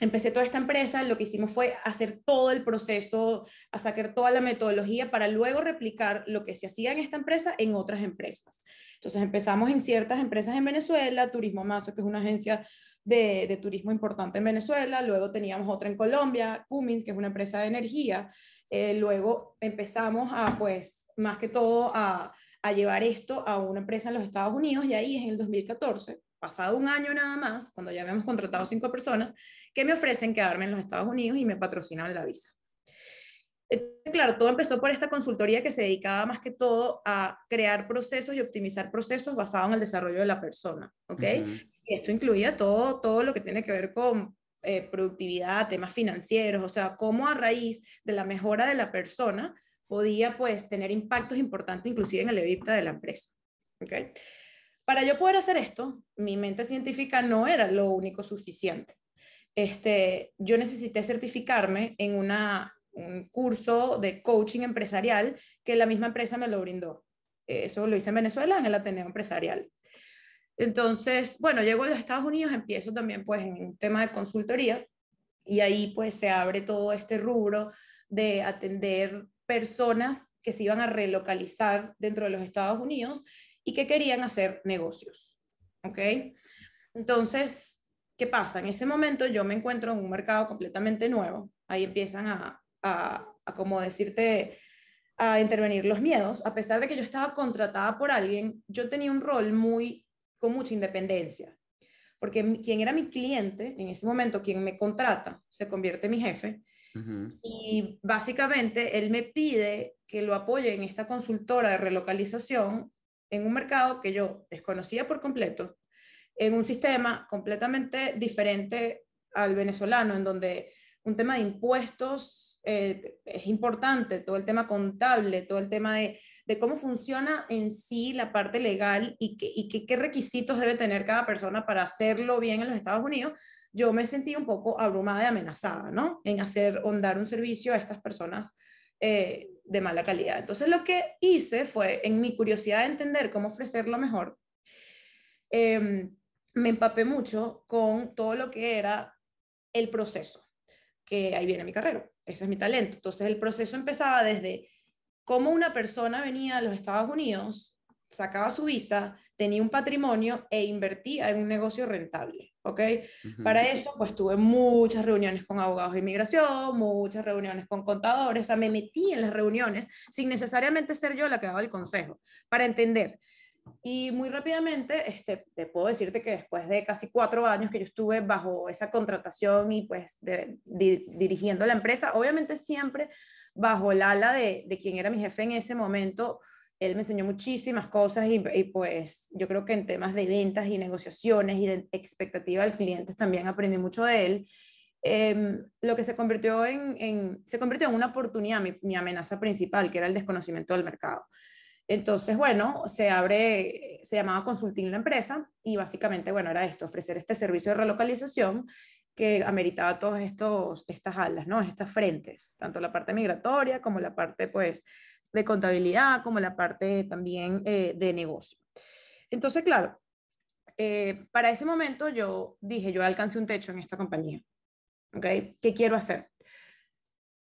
empecé 0.00 0.30
toda 0.30 0.44
esta 0.44 0.58
empresa, 0.58 1.02
lo 1.02 1.16
que 1.16 1.24
hicimos 1.24 1.50
fue 1.50 1.74
hacer 1.84 2.20
todo 2.24 2.50
el 2.50 2.62
proceso, 2.64 3.46
a 3.72 3.78
sacar 3.78 4.14
toda 4.14 4.30
la 4.30 4.42
metodología 4.42 5.10
para 5.10 5.26
luego 5.26 5.62
replicar 5.62 6.24
lo 6.26 6.44
que 6.44 6.52
se 6.52 6.66
hacía 6.66 6.92
en 6.92 6.98
esta 6.98 7.16
empresa 7.16 7.54
en 7.56 7.74
otras 7.74 8.02
empresas. 8.02 8.62
Entonces 9.00 9.22
empezamos 9.22 9.70
en 9.70 9.80
ciertas 9.80 10.20
empresas 10.20 10.54
en 10.56 10.64
Venezuela, 10.64 11.30
Turismo 11.30 11.64
Mazo, 11.64 11.94
que 11.94 12.02
es 12.02 12.06
una 12.06 12.18
agencia 12.20 12.66
de, 13.02 13.58
turismo 13.62 13.92
importante 13.92 14.38
en 14.38 14.44
Venezuela, 14.44 15.00
luego 15.00 15.30
teníamos 15.30 15.74
otra 15.74 15.88
en 15.88 15.96
Colombia, 15.96 16.66
Cummins, 16.68 17.02
que 17.02 17.12
es 17.12 17.16
una 17.16 17.28
empresa 17.28 17.60
de 17.60 17.66
energía, 17.66 18.30
eh, 18.68 18.94
luego 18.94 19.56
empezamos 19.58 20.30
a, 20.34 20.56
pues, 20.58 21.10
más 21.16 21.38
que 21.38 21.48
todo 21.48 21.90
a, 21.94 22.34
a 22.62 22.72
llevar 22.72 23.02
esto 23.02 23.42
a 23.48 23.58
una 23.58 23.80
empresa 23.80 24.10
en 24.10 24.16
los 24.16 24.24
Estados 24.24 24.54
Unidos 24.54 24.84
y 24.84 24.92
ahí 24.92 25.16
es 25.16 25.22
en 25.22 25.30
el 25.30 25.38
2014 25.38 26.20
pasado 26.38 26.76
un 26.76 26.88
año 26.88 27.14
nada 27.14 27.36
más, 27.36 27.70
cuando 27.70 27.92
ya 27.92 28.02
habíamos 28.02 28.24
contratado 28.24 28.64
cinco 28.64 28.90
personas, 28.90 29.32
que 29.74 29.84
me 29.84 29.92
ofrecen 29.92 30.34
quedarme 30.34 30.64
en 30.64 30.72
los 30.72 30.80
Estados 30.80 31.08
Unidos 31.08 31.38
y 31.38 31.44
me 31.44 31.56
patrocinan 31.56 32.12
la 32.12 32.24
visa. 32.24 32.50
Claro, 34.12 34.36
todo 34.36 34.48
empezó 34.48 34.80
por 34.80 34.90
esta 34.90 35.08
consultoría 35.08 35.62
que 35.62 35.70
se 35.70 35.82
dedicaba 35.82 36.26
más 36.26 36.40
que 36.40 36.50
todo 36.50 37.02
a 37.04 37.38
crear 37.48 37.86
procesos 37.86 38.34
y 38.34 38.40
optimizar 38.40 38.90
procesos 38.90 39.36
basados 39.36 39.68
en 39.68 39.74
el 39.74 39.80
desarrollo 39.80 40.20
de 40.20 40.26
la 40.26 40.40
persona, 40.40 40.92
¿ok? 41.08 41.22
Y 41.84 41.94
esto 41.94 42.10
incluía 42.10 42.56
todo, 42.56 43.00
todo 43.00 43.22
lo 43.22 43.32
que 43.32 43.40
tiene 43.40 43.62
que 43.62 43.72
ver 43.72 43.92
con 43.92 44.36
eh, 44.62 44.88
productividad, 44.90 45.68
temas 45.68 45.92
financieros, 45.92 46.62
o 46.64 46.68
sea, 46.68 46.96
cómo 46.96 47.28
a 47.28 47.34
raíz 47.34 47.82
de 48.04 48.12
la 48.12 48.24
mejora 48.24 48.66
de 48.66 48.74
la 48.74 48.90
persona 48.90 49.54
podía 49.86 50.36
pues 50.36 50.68
tener 50.68 50.90
impactos 50.90 51.38
importantes 51.38 51.90
inclusive 51.90 52.22
en 52.22 52.28
el 52.28 52.38
EBITDA 52.38 52.74
de 52.74 52.82
la 52.82 52.90
empresa, 52.90 53.30
¿ok? 53.80 53.92
Para 54.84 55.04
yo 55.04 55.18
poder 55.18 55.36
hacer 55.36 55.56
esto, 55.56 56.02
mi 56.16 56.36
mente 56.36 56.64
científica 56.64 57.22
no 57.22 57.46
era 57.46 57.70
lo 57.70 57.90
único 57.90 58.22
suficiente. 58.22 58.94
Este, 59.54 60.32
yo 60.38 60.58
necesité 60.58 61.02
certificarme 61.02 61.94
en 61.98 62.16
una, 62.16 62.74
un 63.06 63.28
curso 63.28 63.98
de 63.98 64.22
coaching 64.22 64.60
empresarial 64.60 65.36
que 65.64 65.76
la 65.76 65.86
misma 65.86 66.08
empresa 66.08 66.36
me 66.36 66.48
lo 66.48 66.60
brindó. 66.60 67.04
Eso 67.46 67.86
lo 67.86 67.96
hice 67.96 68.10
en 68.10 68.16
Venezuela, 68.16 68.58
en 68.58 68.66
el 68.66 68.74
Ateneo 68.74 69.06
Empresarial. 69.06 69.68
Entonces, 70.56 71.38
bueno, 71.40 71.62
llego 71.62 71.84
a 71.84 71.88
los 71.88 71.98
Estados 71.98 72.24
Unidos, 72.24 72.52
empiezo 72.52 72.92
también 72.92 73.24
pues 73.24 73.42
en 73.42 73.54
un 73.54 73.78
tema 73.78 74.02
de 74.02 74.12
consultoría 74.12 74.86
y 75.44 75.60
ahí 75.60 75.92
pues 75.94 76.14
se 76.14 76.28
abre 76.28 76.60
todo 76.60 76.92
este 76.92 77.18
rubro 77.18 77.72
de 78.08 78.42
atender 78.42 79.24
personas 79.46 80.22
que 80.42 80.52
se 80.52 80.64
iban 80.64 80.80
a 80.80 80.86
relocalizar 80.86 81.94
dentro 81.98 82.24
de 82.24 82.30
los 82.30 82.42
Estados 82.42 82.80
Unidos 82.80 83.24
y 83.64 83.74
que 83.74 83.86
querían 83.86 84.22
hacer 84.22 84.60
negocios. 84.64 85.40
¿Ok? 85.82 85.98
Entonces, 86.94 87.86
¿qué 88.16 88.26
pasa? 88.26 88.58
En 88.58 88.66
ese 88.66 88.86
momento 88.86 89.26
yo 89.26 89.44
me 89.44 89.54
encuentro 89.54 89.92
en 89.92 89.98
un 89.98 90.10
mercado 90.10 90.46
completamente 90.46 91.08
nuevo. 91.08 91.50
Ahí 91.68 91.84
empiezan 91.84 92.26
a, 92.26 92.59
a, 92.82 93.26
a 93.44 93.54
como 93.54 93.80
decirte, 93.80 94.58
a 95.16 95.40
intervenir 95.40 95.84
los 95.84 96.00
miedos, 96.00 96.44
a 96.46 96.54
pesar 96.54 96.80
de 96.80 96.88
que 96.88 96.96
yo 96.96 97.02
estaba 97.02 97.34
contratada 97.34 97.98
por 97.98 98.10
alguien, 98.10 98.62
yo 98.68 98.88
tenía 98.88 99.12
un 99.12 99.20
rol 99.20 99.52
muy 99.52 100.06
con 100.38 100.52
mucha 100.52 100.72
independencia, 100.72 101.54
porque 102.18 102.60
quien 102.62 102.80
era 102.80 102.92
mi 102.92 103.10
cliente 103.10 103.74
en 103.78 103.88
ese 103.88 104.06
momento, 104.06 104.40
quien 104.40 104.64
me 104.64 104.78
contrata, 104.78 105.42
se 105.48 105.68
convierte 105.68 106.06
en 106.06 106.10
mi 106.10 106.20
jefe, 106.20 106.62
y 107.42 108.00
básicamente 108.02 108.98
él 108.98 109.10
me 109.10 109.22
pide 109.22 109.94
que 110.08 110.22
lo 110.22 110.34
apoye 110.34 110.74
en 110.74 110.82
esta 110.82 111.06
consultora 111.06 111.70
de 111.70 111.76
relocalización 111.76 112.90
en 113.30 113.46
un 113.46 113.52
mercado 113.52 114.00
que 114.00 114.12
yo 114.12 114.46
desconocía 114.50 115.06
por 115.06 115.20
completo, 115.20 115.76
en 116.34 116.54
un 116.54 116.64
sistema 116.64 117.28
completamente 117.30 118.14
diferente 118.16 119.04
al 119.34 119.54
venezolano, 119.54 120.16
en 120.16 120.24
donde 120.24 120.72
un 121.04 121.14
tema 121.14 121.34
de 121.34 121.42
impuestos 121.42 122.49
eh, 122.62 123.18
es 123.24 123.46
importante, 123.46 124.20
todo 124.20 124.36
el 124.36 124.44
tema 124.44 124.66
contable, 124.66 125.42
todo 125.42 125.58
el 125.58 125.68
tema 125.68 125.96
de, 125.96 126.20
cómo 126.58 126.76
funciona 126.76 127.46
en 127.48 127.70
sí 127.70 128.12
la 128.12 128.32
parte 128.32 128.58
legal 128.58 129.14
y, 129.20 129.36
y 129.40 129.86
qué 129.86 129.96
requisitos 129.96 130.58
debe 130.58 130.74
tener 130.74 131.06
cada 131.06 131.24
persona 131.24 131.64
para 131.64 131.84
hacerlo 131.84 132.40
bien 132.40 132.60
en 132.60 132.70
los 132.70 132.76
Estados 132.76 133.04
Unidos, 133.04 133.34
yo 133.72 133.92
me 133.92 134.06
sentí 134.06 134.34
un 134.34 134.46
poco 134.46 134.80
abrumada 134.80 135.22
y 135.22 135.26
amenazada, 135.26 135.90
¿no? 135.90 136.20
En 136.24 136.40
hacer 136.40 136.80
o 136.84 136.92
dar 137.00 137.18
un 137.18 137.26
servicio 137.26 137.72
a 137.72 137.76
estas 137.76 138.00
personas 138.00 138.56
eh, 138.98 139.48
de 139.64 139.80
mala 139.80 140.04
calidad. 140.04 140.40
Entonces 140.40 140.68
lo 140.68 140.82
que 140.82 141.16
hice 141.20 141.64
fue, 141.64 142.00
en 142.04 142.20
mi 142.20 142.36
curiosidad 142.36 142.80
de 142.80 142.86
entender 142.86 143.30
cómo 143.30 143.48
ofrecerlo 143.48 143.96
mejor, 143.98 144.36
em, 145.48 146.16
me 146.54 146.70
empapé 146.70 147.04
mucho 147.04 147.64
con 147.66 148.14
todo 148.14 148.34
lo 148.34 148.50
que 148.50 148.78
era 148.78 149.14
el 149.72 149.88
proceso, 149.88 150.44
que 151.04 151.36
ahí 151.36 151.46
viene 151.46 151.62
mi 151.62 151.72
carrera, 151.72 152.10
ese 152.30 152.44
es 152.44 152.50
mi 152.50 152.56
talento. 152.56 152.96
Entonces 152.96 153.26
el 153.26 153.38
proceso 153.38 153.76
empezaba 153.76 154.22
desde 154.22 154.68
cómo 155.24 155.50
una 155.50 155.72
persona 155.72 156.22
venía 156.22 156.56
a 156.56 156.62
los 156.62 156.74
Estados 156.74 157.10
Unidos, 157.10 157.76
sacaba 158.10 158.50
su 158.50 158.64
visa, 158.64 159.16
tenía 159.36 159.62
un 159.62 159.70
patrimonio 159.70 160.46
e 160.50 160.64
invertía 160.64 161.30
en 161.30 161.38
un 161.38 161.48
negocio 161.48 161.86
rentable. 161.86 162.50
¿ok? 162.62 162.80
Para 163.42 163.68
eso, 163.68 163.94
pues 163.96 164.14
tuve 164.14 164.36
muchas 164.36 165.04
reuniones 165.04 165.44
con 165.46 165.58
abogados 165.58 165.94
de 165.94 166.00
inmigración, 166.00 166.76
muchas 166.76 167.24
reuniones 167.24 167.66
con 167.66 167.84
contadores, 167.84 168.44
o 168.44 168.46
sea, 168.46 168.56
me 168.56 168.70
metí 168.70 169.12
en 169.12 169.22
las 169.22 169.32
reuniones 169.32 169.88
sin 170.10 170.28
necesariamente 170.28 170.94
ser 170.94 171.16
yo 171.16 171.28
la 171.28 171.40
que 171.40 171.46
daba 171.46 171.60
el 171.60 171.70
consejo, 171.70 172.20
para 172.48 172.64
entender. 172.64 173.18
Y 173.82 174.10
muy 174.10 174.28
rápidamente, 174.28 175.08
este, 175.08 175.46
te 175.54 175.66
puedo 175.66 175.86
decirte 175.86 176.22
que 176.22 176.32
después 176.32 176.68
de 176.68 176.84
casi 176.84 177.10
cuatro 177.10 177.46
años 177.46 177.70
que 177.70 177.78
yo 177.78 177.84
estuve 177.84 178.20
bajo 178.20 178.68
esa 178.68 178.90
contratación 178.90 179.72
y 179.72 179.86
pues 179.86 180.18
dirigiendo 180.64 181.64
la 181.66 181.72
empresa, 181.72 182.12
obviamente 182.12 182.56
siempre 182.56 183.08
bajo 183.54 183.92
el 183.92 184.02
ala 184.02 184.32
de, 184.32 184.64
de 184.66 184.78
quien 184.78 184.98
era 184.98 185.10
mi 185.10 185.18
jefe 185.18 185.42
en 185.42 185.52
ese 185.52 185.74
momento, 185.74 186.40
él 186.80 186.94
me 186.94 187.02
enseñó 187.02 187.26
muchísimas 187.26 187.88
cosas 187.88 188.26
y, 188.28 188.64
pues 188.64 189.28
yo 189.32 189.46
creo 189.46 189.66
que 189.66 189.74
en 189.74 189.86
temas 189.86 190.14
de 190.14 190.24
ventas 190.24 190.66
y 190.66 190.78
negociaciones 190.78 191.58
y 191.58 191.66
de 191.66 191.88
expectativa 191.92 192.64
del 192.64 192.72
cliente 192.72 193.14
también 193.14 193.46
aprendí 193.46 193.76
mucho 193.76 194.04
de 194.04 194.26
él. 194.26 194.48
Em, 195.02 195.62
lo 195.82 195.94
que 195.94 196.04
se 196.04 196.16
convirtió 196.16 196.64
en, 196.64 197.42
se 197.46 197.58
convirtió 197.58 197.88
en 197.88 197.94
una 197.94 198.06
oportunidad, 198.06 198.62
mi, 198.80 198.96
amenaza 198.96 199.38
principal, 199.38 199.90
que 199.90 199.98
era 199.98 200.06
el 200.06 200.14
desconocimiento 200.14 200.72
del 200.72 200.84
mercado. 200.84 201.22
Entonces, 201.90 202.36
bueno, 202.36 202.84
se 202.86 203.10
abre, 203.10 203.98
se 204.04 204.14
llamaba 204.14 204.44
Consulting 204.44 204.92
la 204.92 204.98
empresa 204.98 205.50
y 205.64 205.76
básicamente, 205.76 206.30
bueno, 206.30 206.48
era 206.48 206.64
esto, 206.64 206.84
ofrecer 206.84 207.16
este 207.16 207.34
servicio 207.34 207.72
de 207.72 207.78
relocalización 207.78 208.68
que 209.16 209.42
ameritaba 209.42 209.98
todas 209.98 210.22
estas 210.86 211.18
alas, 211.18 211.48
¿no? 211.48 211.60
Estas 211.60 211.92
frentes, 211.92 212.54
tanto 212.56 212.78
la 212.78 212.92
parte 212.92 213.12
migratoria 213.12 213.82
como 213.82 213.98
la 213.98 214.14
parte, 214.14 214.46
pues, 214.46 214.84
de 215.32 215.44
contabilidad 215.44 216.22
como 216.22 216.38
la 216.38 216.54
parte 216.54 217.02
también 217.10 217.62
eh, 217.66 217.94
de 217.96 218.12
negocio. 218.12 218.56
Entonces, 219.28 219.64
claro, 219.64 220.00
eh, 220.78 221.26
para 221.32 221.50
ese 221.50 221.64
momento 221.64 222.08
yo 222.08 222.56
dije, 222.60 222.92
yo 222.92 223.02
alcancé 223.02 223.36
un 223.40 223.46
techo 223.46 223.72
en 223.72 223.80
esta 223.80 223.96
compañía. 223.96 224.40
¿Ok? 225.12 225.26
¿Qué 225.60 225.74
quiero 225.74 225.96
hacer? 225.96 226.30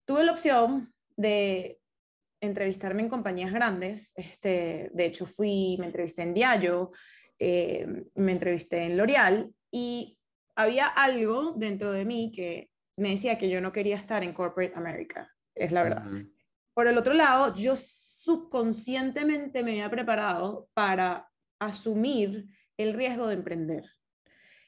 Tuve 0.05 0.23
la 0.23 0.33
opción 0.33 0.93
de 1.17 1.79
entrevistarme 2.45 3.03
en 3.03 3.09
compañías 3.09 3.51
grandes. 3.51 4.13
Este, 4.15 4.89
de 4.93 5.05
hecho, 5.05 5.25
fui, 5.25 5.77
me 5.79 5.87
entrevisté 5.87 6.23
en 6.23 6.33
Diallo, 6.33 6.91
eh, 7.39 7.85
me 8.15 8.31
entrevisté 8.31 8.83
en 8.83 8.97
L'Oreal 8.97 9.51
y 9.71 10.17
había 10.55 10.87
algo 10.87 11.53
dentro 11.57 11.91
de 11.91 12.05
mí 12.05 12.31
que 12.33 12.69
me 12.97 13.11
decía 13.11 13.37
que 13.37 13.49
yo 13.49 13.59
no 13.59 13.71
quería 13.71 13.97
estar 13.97 14.23
en 14.23 14.33
Corporate 14.33 14.73
America, 14.75 15.29
es 15.53 15.71
la 15.71 15.83
verdad. 15.83 16.05
Por 16.73 16.87
el 16.87 16.97
otro 16.97 17.13
lado, 17.13 17.53
yo 17.55 17.75
subconscientemente 17.75 19.63
me 19.63 19.71
había 19.71 19.89
preparado 19.89 20.69
para 20.73 21.29
asumir 21.59 22.47
el 22.77 22.93
riesgo 22.93 23.27
de 23.27 23.35
emprender. 23.35 23.83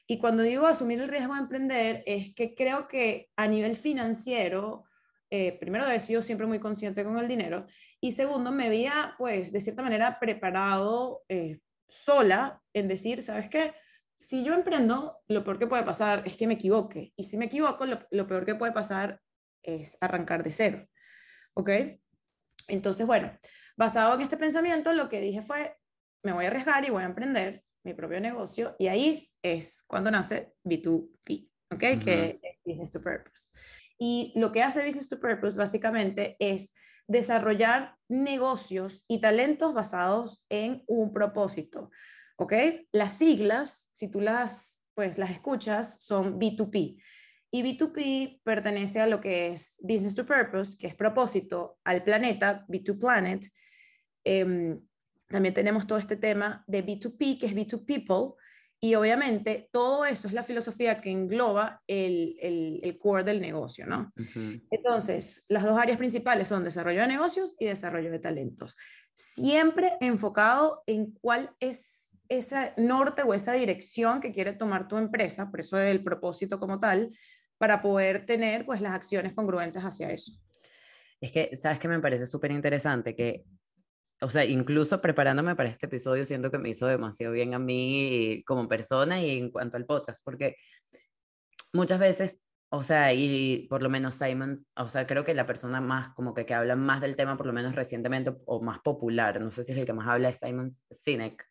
Y 0.06 0.18
cuando 0.18 0.42
digo 0.42 0.66
asumir 0.66 1.00
el 1.00 1.08
riesgo 1.08 1.34
de 1.34 1.40
emprender, 1.40 2.02
es 2.06 2.34
que 2.34 2.54
creo 2.54 2.88
que 2.88 3.28
a 3.36 3.46
nivel 3.46 3.76
financiero, 3.76 4.84
eh, 5.30 5.58
primero 5.58 5.86
he 5.86 6.00
sido 6.00 6.22
siempre 6.22 6.46
muy 6.46 6.58
consciente 6.58 7.04
con 7.04 7.18
el 7.18 7.28
dinero 7.28 7.66
y 8.00 8.12
segundo, 8.12 8.50
me 8.50 8.66
había, 8.66 9.14
pues, 9.18 9.52
de 9.52 9.60
cierta 9.60 9.82
manera 9.82 10.18
preparado 10.18 11.22
eh, 11.28 11.60
sola 11.88 12.62
en 12.72 12.88
decir, 12.88 13.22
¿sabes 13.22 13.48
qué? 13.48 13.74
Si 14.20 14.42
yo 14.44 14.54
emprendo, 14.54 15.18
lo 15.28 15.44
peor 15.44 15.58
que 15.58 15.66
puede 15.66 15.84
pasar 15.84 16.22
es 16.26 16.36
que 16.36 16.46
me 16.46 16.54
equivoque. 16.54 17.12
Y 17.16 17.24
si 17.24 17.36
me 17.36 17.44
equivoco, 17.44 17.86
lo, 17.86 18.00
lo 18.10 18.26
peor 18.26 18.44
que 18.44 18.54
puede 18.54 18.72
pasar 18.72 19.20
es 19.62 19.96
arrancar 20.00 20.42
de 20.42 20.50
cero. 20.50 20.88
¿Ok? 21.54 21.70
Entonces, 22.68 23.06
bueno, 23.06 23.32
basado 23.76 24.14
en 24.14 24.22
este 24.22 24.36
pensamiento, 24.36 24.92
lo 24.92 25.08
que 25.08 25.20
dije 25.20 25.42
fue, 25.42 25.76
me 26.22 26.32
voy 26.32 26.44
a 26.44 26.48
arriesgar 26.48 26.84
y 26.84 26.90
voy 26.90 27.02
a 27.02 27.06
emprender 27.06 27.62
mi 27.84 27.94
propio 27.94 28.20
negocio. 28.20 28.74
Y 28.78 28.88
ahí 28.88 29.18
es 29.42 29.84
cuando 29.86 30.10
nace 30.10 30.52
B2B, 30.64 31.48
¿ok? 31.70 31.80
Que 32.02 32.40
es 32.42 32.58
Business 32.64 32.90
to 32.90 33.00
Purpose. 33.00 33.50
Y 33.98 34.32
lo 34.36 34.52
que 34.52 34.62
hace 34.62 34.84
Business 34.84 35.08
to 35.08 35.20
Purpose 35.20 35.58
básicamente 35.58 36.36
es 36.38 36.72
desarrollar 37.08 37.96
negocios 38.08 39.02
y 39.08 39.20
talentos 39.20 39.74
basados 39.74 40.44
en 40.48 40.84
un 40.86 41.12
propósito, 41.12 41.90
¿ok? 42.36 42.52
Las 42.92 43.14
siglas, 43.14 43.88
si 43.92 44.10
tú 44.10 44.20
las, 44.20 44.84
pues, 44.94 45.18
las 45.18 45.30
escuchas, 45.30 46.02
son 46.02 46.38
B2P. 46.38 47.02
Y 47.50 47.62
B2P 47.62 48.42
pertenece 48.44 49.00
a 49.00 49.06
lo 49.06 49.20
que 49.20 49.48
es 49.48 49.78
Business 49.80 50.14
to 50.14 50.26
Purpose, 50.26 50.76
que 50.76 50.86
es 50.86 50.94
propósito 50.94 51.78
al 51.82 52.04
planeta, 52.04 52.66
B2 52.68 52.98
Planet. 52.98 53.46
Em, 54.22 54.78
también 55.28 55.54
tenemos 55.54 55.86
todo 55.86 55.98
este 55.98 56.16
tema 56.16 56.62
de 56.66 56.84
B2P, 56.84 57.38
que 57.38 57.46
es 57.46 57.54
B2 57.54 57.86
People. 57.86 58.34
Y 58.80 58.94
obviamente 58.94 59.68
todo 59.72 60.04
eso 60.04 60.28
es 60.28 60.34
la 60.34 60.44
filosofía 60.44 61.00
que 61.00 61.10
engloba 61.10 61.82
el, 61.88 62.36
el, 62.82 62.98
core 62.98 63.24
del 63.24 63.40
negocio, 63.40 63.86
¿no? 63.86 64.12
Entonces, 64.70 65.44
las 65.48 65.64
dos 65.64 65.76
áreas 65.76 65.98
principales 65.98 66.46
son 66.46 66.62
desarrollo 66.62 67.00
de 67.00 67.08
negocios 67.08 67.56
y 67.58 67.66
desarrollo 67.66 68.10
de 68.12 68.20
talentos. 68.20 68.76
Siempre 69.14 69.94
enfocado 70.00 70.84
en 70.86 71.10
cuál 71.20 71.50
es 71.58 72.16
ese 72.28 72.72
norte 72.76 73.22
o 73.22 73.34
esa 73.34 73.54
dirección 73.54 74.20
que 74.20 74.32
quiere 74.32 74.52
tomar 74.52 74.86
tu 74.86 74.96
empresa, 74.96 75.50
por 75.50 75.60
eso 75.60 75.78
el 75.78 76.04
propósito 76.04 76.60
como 76.60 76.78
tal, 76.78 77.10
para 77.56 77.82
poder 77.82 78.26
tener 78.26 78.64
pues 78.64 78.80
las 78.80 78.92
acciones 78.94 79.32
congruentes 79.34 79.82
hacia 79.82 80.10
eso. 80.10 80.32
Es 81.20 81.32
que, 81.32 81.56
¿sabes 81.56 81.80
qué 81.80 81.88
me 81.88 81.98
parece 81.98 82.26
súper 82.26 82.52
interesante? 82.52 83.16
Que, 83.16 83.44
o 84.20 84.28
sea, 84.28 84.44
incluso 84.44 85.00
preparándome 85.00 85.54
para 85.54 85.68
este 85.68 85.86
episodio, 85.86 86.24
siento 86.24 86.50
que 86.50 86.58
me 86.58 86.70
hizo 86.70 86.86
demasiado 86.86 87.32
bien 87.32 87.54
a 87.54 87.58
mí 87.58 88.42
como 88.46 88.68
persona 88.68 89.20
y 89.22 89.38
en 89.38 89.50
cuanto 89.50 89.76
al 89.76 89.86
podcast, 89.86 90.20
porque 90.24 90.56
muchas 91.72 91.98
veces, 91.98 92.44
o 92.70 92.82
sea, 92.82 93.12
y 93.12 93.66
por 93.68 93.82
lo 93.82 93.88
menos 93.88 94.16
Simon, 94.16 94.64
o 94.76 94.88
sea, 94.88 95.06
creo 95.06 95.24
que 95.24 95.34
la 95.34 95.46
persona 95.46 95.80
más, 95.80 96.10
como 96.14 96.34
que, 96.34 96.46
que 96.46 96.54
habla 96.54 96.76
más 96.76 97.00
del 97.00 97.16
tema, 97.16 97.36
por 97.36 97.46
lo 97.46 97.52
menos 97.52 97.74
recientemente, 97.74 98.32
o 98.46 98.60
más 98.60 98.80
popular, 98.80 99.40
no 99.40 99.50
sé 99.50 99.64
si 99.64 99.72
es 99.72 99.78
el 99.78 99.86
que 99.86 99.92
más 99.92 100.08
habla, 100.08 100.30
es 100.30 100.38
Simon 100.38 100.74
Sinek, 100.90 101.44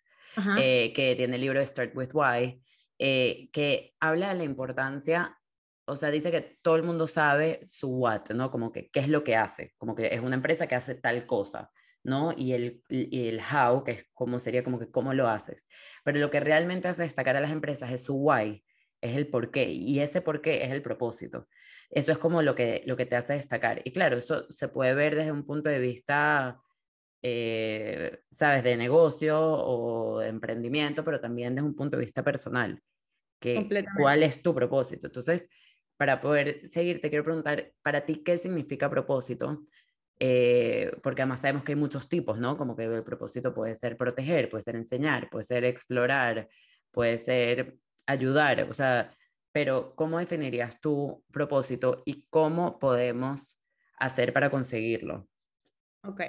eh, 0.59 0.93
que 0.93 1.15
tiene 1.15 1.35
el 1.35 1.41
libro 1.41 1.65
Start 1.65 1.95
With 1.95 2.13
Why, 2.13 2.61
eh, 2.99 3.49
que 3.51 3.95
habla 3.99 4.29
de 4.29 4.35
la 4.35 4.43
importancia 4.43 5.37
o 5.89 5.95
sea, 5.95 6.11
dice 6.11 6.31
que 6.31 6.59
todo 6.61 6.75
el 6.75 6.83
mundo 6.83 7.07
sabe 7.07 7.65
su 7.69 7.87
what, 7.89 8.29
¿no? 8.31 8.51
Como 8.51 8.73
que 8.73 8.89
qué 8.89 8.99
es 8.99 9.07
lo 9.07 9.23
que 9.23 9.37
hace, 9.37 9.73
como 9.77 9.95
que 9.95 10.13
es 10.13 10.19
una 10.19 10.35
empresa 10.35 10.67
que 10.67 10.75
hace 10.75 10.95
tal 10.95 11.25
cosa, 11.25 11.71
¿no? 12.07 12.33
Y 12.35 12.53
el, 12.53 12.81
y 12.89 13.27
el 13.27 13.39
how, 13.39 13.83
que 13.83 13.91
es 13.91 14.05
como 14.13 14.39
sería 14.39 14.63
como 14.63 14.79
que 14.79 14.89
cómo 14.89 15.13
lo 15.13 15.27
haces. 15.27 15.67
Pero 16.05 16.19
lo 16.19 16.31
que 16.31 16.39
realmente 16.39 16.87
hace 16.87 17.03
destacar 17.03 17.35
a 17.35 17.41
las 17.41 17.51
empresas 17.51 17.91
es 17.91 18.01
su 18.03 18.15
why, 18.15 18.63
es 19.01 19.15
el 19.15 19.27
por 19.27 19.51
qué, 19.51 19.69
y 19.69 19.99
ese 19.99 20.21
por 20.21 20.41
qué 20.41 20.63
es 20.63 20.71
el 20.71 20.81
propósito. 20.81 21.47
Eso 21.89 22.13
es 22.13 22.17
como 22.17 22.41
lo 22.41 22.55
que, 22.55 22.81
lo 22.85 22.95
que 22.95 23.05
te 23.05 23.17
hace 23.17 23.33
destacar. 23.33 23.81
Y 23.83 23.91
claro, 23.91 24.17
eso 24.17 24.47
se 24.51 24.69
puede 24.69 24.93
ver 24.95 25.15
desde 25.15 25.33
un 25.33 25.45
punto 25.45 25.69
de 25.69 25.79
vista, 25.79 26.61
eh, 27.21 28.19
sabes, 28.31 28.63
de 28.63 28.77
negocio 28.77 29.37
o 29.39 30.19
de 30.19 30.29
emprendimiento, 30.29 31.03
pero 31.03 31.19
también 31.19 31.55
desde 31.55 31.67
un 31.67 31.75
punto 31.75 31.97
de 31.97 32.01
vista 32.03 32.23
personal. 32.23 32.81
Que, 33.39 33.67
¿Cuál 33.97 34.23
es 34.23 34.41
tu 34.41 34.55
propósito? 34.55 35.07
Entonces, 35.07 35.49
para 35.97 36.21
poder 36.21 36.69
seguir, 36.71 37.01
te 37.01 37.09
quiero 37.09 37.25
preguntar, 37.25 37.73
para 37.81 38.05
ti, 38.05 38.23
¿qué 38.23 38.37
significa 38.37 38.89
propósito? 38.89 39.65
Eh, 40.19 40.91
porque 41.03 41.21
además 41.21 41.41
sabemos 41.41 41.63
que 41.63 41.73
hay 41.73 41.75
muchos 41.75 42.09
tipos, 42.09 42.39
¿no? 42.39 42.57
Como 42.57 42.75
que 42.75 42.85
el 42.85 43.03
propósito 43.03 43.53
puede 43.53 43.75
ser 43.75 43.97
proteger, 43.97 44.49
puede 44.49 44.63
ser 44.63 44.75
enseñar, 44.75 45.29
puede 45.29 45.43
ser 45.43 45.63
explorar, 45.63 46.47
puede 46.91 47.17
ser 47.19 47.77
ayudar, 48.07 48.63
o 48.63 48.73
sea, 48.73 49.13
pero 49.51 49.93
¿cómo 49.95 50.17
definirías 50.17 50.81
tu 50.81 51.23
propósito 51.31 52.01
y 52.05 52.25
cómo 52.29 52.79
podemos 52.79 53.59
hacer 53.99 54.33
para 54.33 54.49
conseguirlo? 54.49 55.27
Ok. 56.03 56.21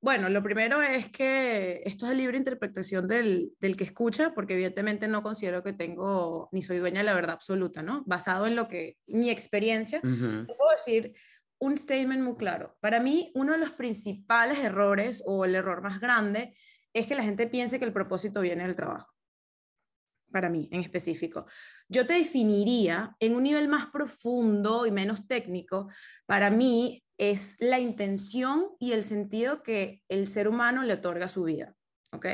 Bueno, 0.00 0.28
lo 0.28 0.42
primero 0.42 0.82
es 0.82 1.08
que 1.10 1.80
esto 1.84 2.06
es 2.06 2.16
libre 2.16 2.36
interpretación 2.36 3.08
del, 3.08 3.52
del, 3.60 3.76
que 3.76 3.84
escucha, 3.84 4.34
porque 4.34 4.52
evidentemente 4.52 5.08
no 5.08 5.22
considero 5.22 5.62
que 5.62 5.72
tengo, 5.72 6.48
ni 6.52 6.62
soy 6.62 6.78
dueña 6.78 7.00
de 7.00 7.06
la 7.06 7.14
verdad 7.14 7.34
absoluta, 7.34 7.82
¿no? 7.82 8.04
Basado 8.06 8.46
en 8.46 8.56
lo 8.56 8.68
que, 8.68 8.98
mi 9.06 9.30
experiencia, 9.30 10.00
puedo 10.02 10.70
decir 10.76 11.14
un 11.58 11.76
statement 11.76 12.22
muy 12.22 12.36
claro. 12.36 12.76
Para 12.80 13.00
mí, 13.00 13.32
uno 13.34 13.52
de 13.52 13.58
los 13.58 13.72
principales 13.72 14.58
errores 14.58 15.22
o 15.26 15.44
el 15.44 15.54
error 15.54 15.82
más 15.82 16.00
grande 16.00 16.56
es 16.92 17.06
que 17.06 17.14
la 17.14 17.22
gente 17.22 17.46
piense 17.46 17.78
que 17.78 17.84
el 17.84 17.92
propósito 17.92 18.40
viene 18.40 18.64
del 18.64 18.76
trabajo. 18.76 19.12
Para 20.30 20.48
mí, 20.50 20.68
en 20.72 20.80
específico. 20.80 21.46
Yo 21.88 22.06
te 22.06 22.14
definiría 22.14 23.16
en 23.20 23.36
un 23.36 23.44
nivel 23.44 23.68
más 23.68 23.86
profundo 23.86 24.86
y 24.86 24.90
menos 24.90 25.26
técnico, 25.26 25.88
para 26.26 26.50
mí 26.50 27.04
es 27.18 27.56
la 27.58 27.78
intención 27.78 28.68
y 28.78 28.92
el 28.92 29.04
sentido 29.04 29.62
que 29.62 30.02
el 30.08 30.28
ser 30.28 30.48
humano 30.48 30.82
le 30.82 30.94
otorga 30.94 31.26
a 31.26 31.28
su 31.28 31.44
vida. 31.44 31.74
¿Ok? 32.12 32.26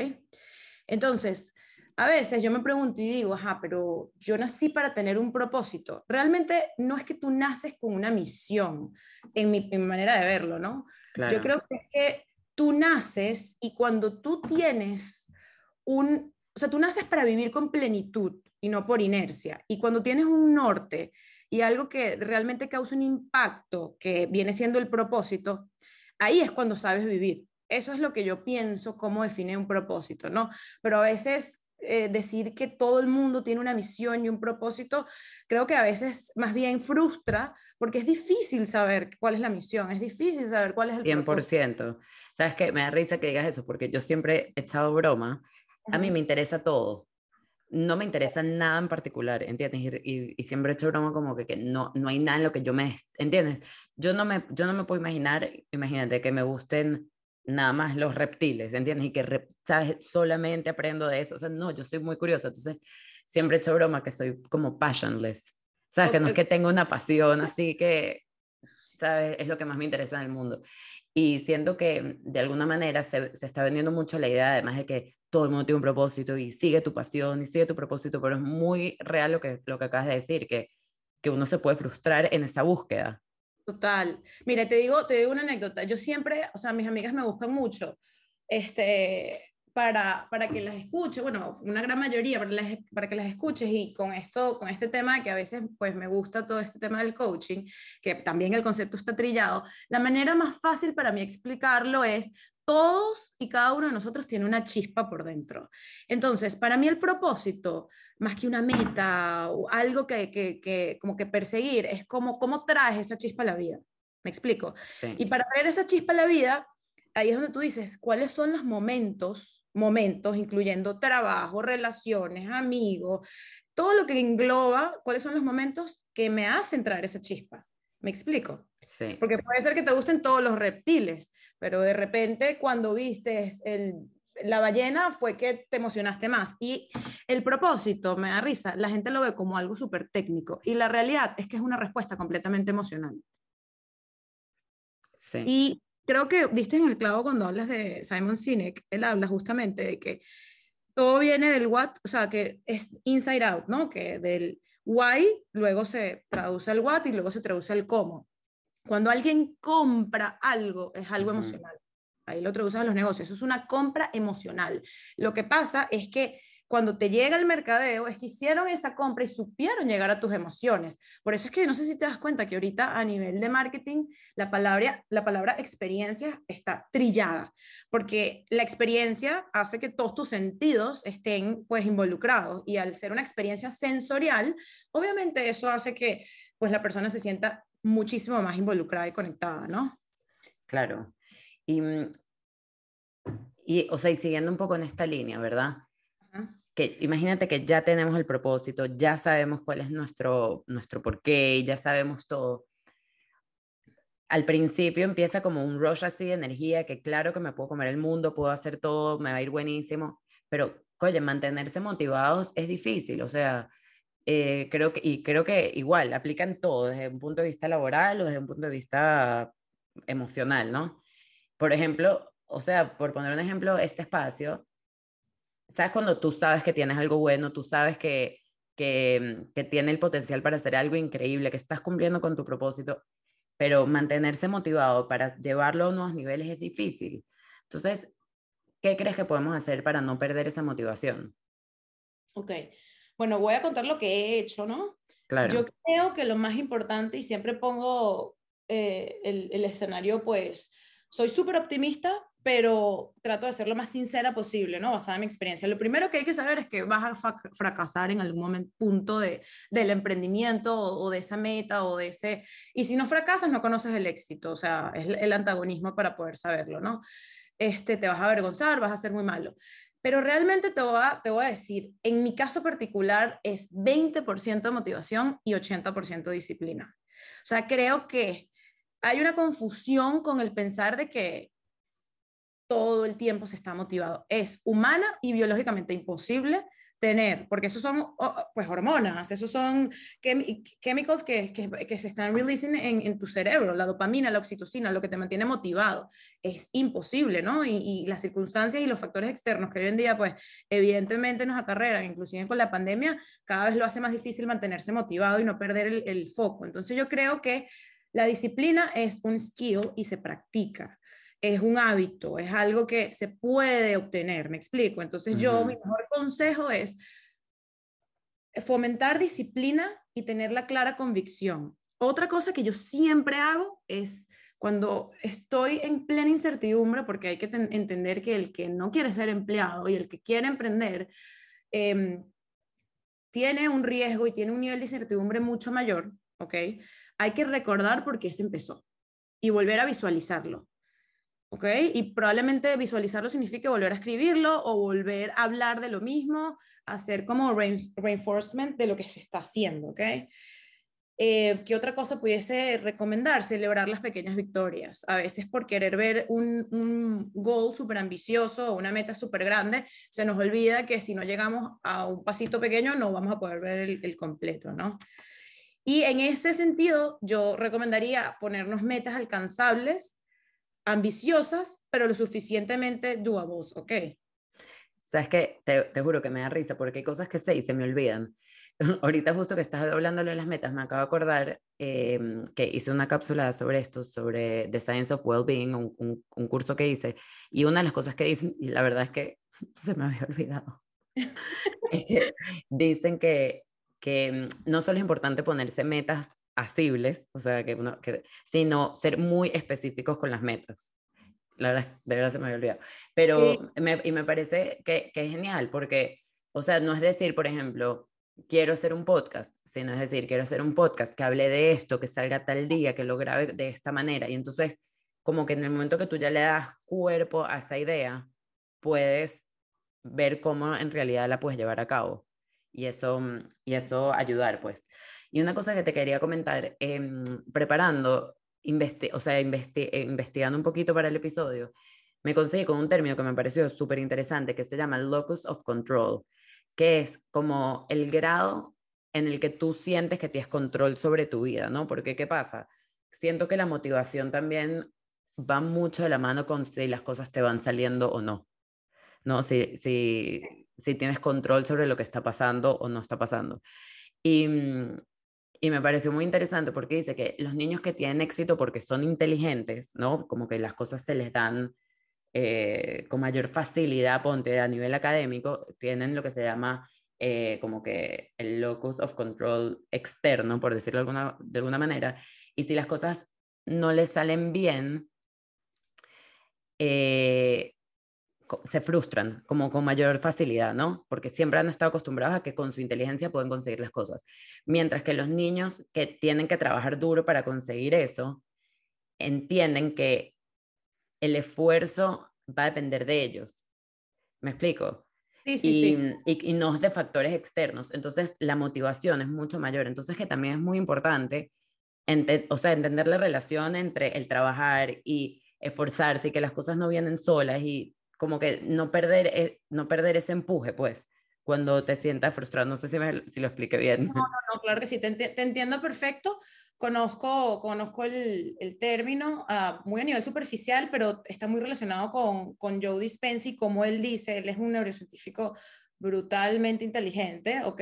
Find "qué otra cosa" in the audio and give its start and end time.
351.63-352.19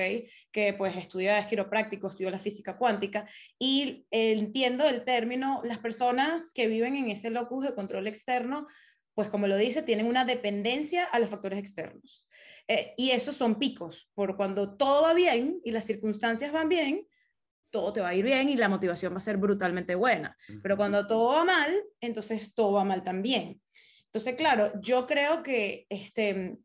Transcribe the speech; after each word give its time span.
Que 0.51 0.75
pues 0.77 0.95
estudia, 0.95 1.39
es 1.39 1.47
quiropráctico, 1.47 2.09
estudia 2.09 2.29
la 2.29 2.37
física 2.37 2.77
cuántica 2.77 3.27
y 3.57 4.05
entiendo 4.11 4.87
el 4.87 5.03
término, 5.03 5.61
las 5.63 5.79
personas 5.79 6.51
que 6.53 6.67
viven 6.67 6.95
en 6.95 7.09
ese 7.09 7.31
locus 7.31 7.65
de 7.65 7.73
control 7.73 8.05
externo 8.05 8.67
pues 9.13 9.29
como 9.29 9.47
lo 9.47 9.57
dice, 9.57 9.83
tienen 9.83 10.07
una 10.07 10.25
dependencia 10.25 11.05
a 11.05 11.19
los 11.19 11.29
factores 11.29 11.59
externos. 11.59 12.27
Eh, 12.67 12.93
y 12.97 13.11
esos 13.11 13.35
son 13.35 13.59
picos, 13.59 14.09
por 14.13 14.37
cuando 14.37 14.75
todo 14.77 15.03
va 15.03 15.13
bien 15.13 15.59
y 15.63 15.71
las 15.71 15.85
circunstancias 15.85 16.51
van 16.51 16.69
bien, 16.69 17.07
todo 17.69 17.93
te 17.93 18.01
va 18.01 18.09
a 18.09 18.15
ir 18.15 18.25
bien 18.25 18.49
y 18.49 18.55
la 18.55 18.69
motivación 18.69 19.13
va 19.13 19.17
a 19.17 19.21
ser 19.21 19.37
brutalmente 19.37 19.95
buena. 19.95 20.37
Pero 20.61 20.77
cuando 20.77 21.07
todo 21.07 21.29
va 21.33 21.45
mal, 21.45 21.73
entonces 22.01 22.53
todo 22.53 22.73
va 22.73 22.83
mal 22.83 23.03
también. 23.03 23.61
Entonces, 24.05 24.35
claro, 24.35 24.73
yo 24.81 25.07
creo 25.07 25.41
que 25.41 25.85
este, 25.89 26.57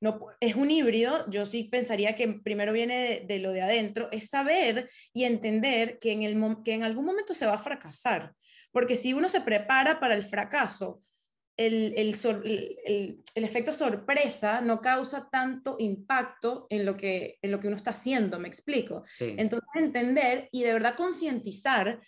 no, 0.00 0.26
es 0.40 0.56
un 0.56 0.70
híbrido, 0.70 1.28
yo 1.30 1.46
sí 1.46 1.64
pensaría 1.64 2.16
que 2.16 2.28
primero 2.28 2.72
viene 2.72 3.24
de, 3.26 3.38
lo 3.38 3.52
de 3.52 3.62
adentro, 3.62 4.08
es 4.10 4.28
saber 4.28 4.90
y 5.12 5.24
entender 5.24 5.98
que 6.00 6.12
en, 6.12 6.22
el, 6.22 6.56
que 6.64 6.74
en 6.74 6.82
algún 6.82 7.04
momento 7.04 7.32
se 7.32 7.46
va 7.46 7.54
a 7.54 7.58
fracasar, 7.58 8.34
porque 8.72 8.96
si 8.96 9.12
uno 9.12 9.28
se 9.28 9.40
prepara 9.40 10.00
para 10.00 10.14
el 10.14 10.24
fracaso, 10.24 11.00
el, 11.58 11.92
el, 11.96 13.20
el, 13.34 13.44
efecto 13.44 13.72
sorpresa 13.72 14.60
no 14.60 14.80
causa 14.80 15.28
tanto 15.30 15.76
impacto 15.80 16.68
en 16.70 16.86
lo 16.86 16.96
que, 16.96 17.38
en 17.42 17.50
lo 17.50 17.58
que 17.58 17.66
uno 17.66 17.76
está 17.76 17.90
haciendo, 17.90 18.38
me 18.38 18.46
explico. 18.46 19.02
Entonces, 19.18 19.68
entender 19.74 20.48
y 20.52 20.62
de 20.62 20.72
verdad 20.72 20.94
concientizar 20.94 22.00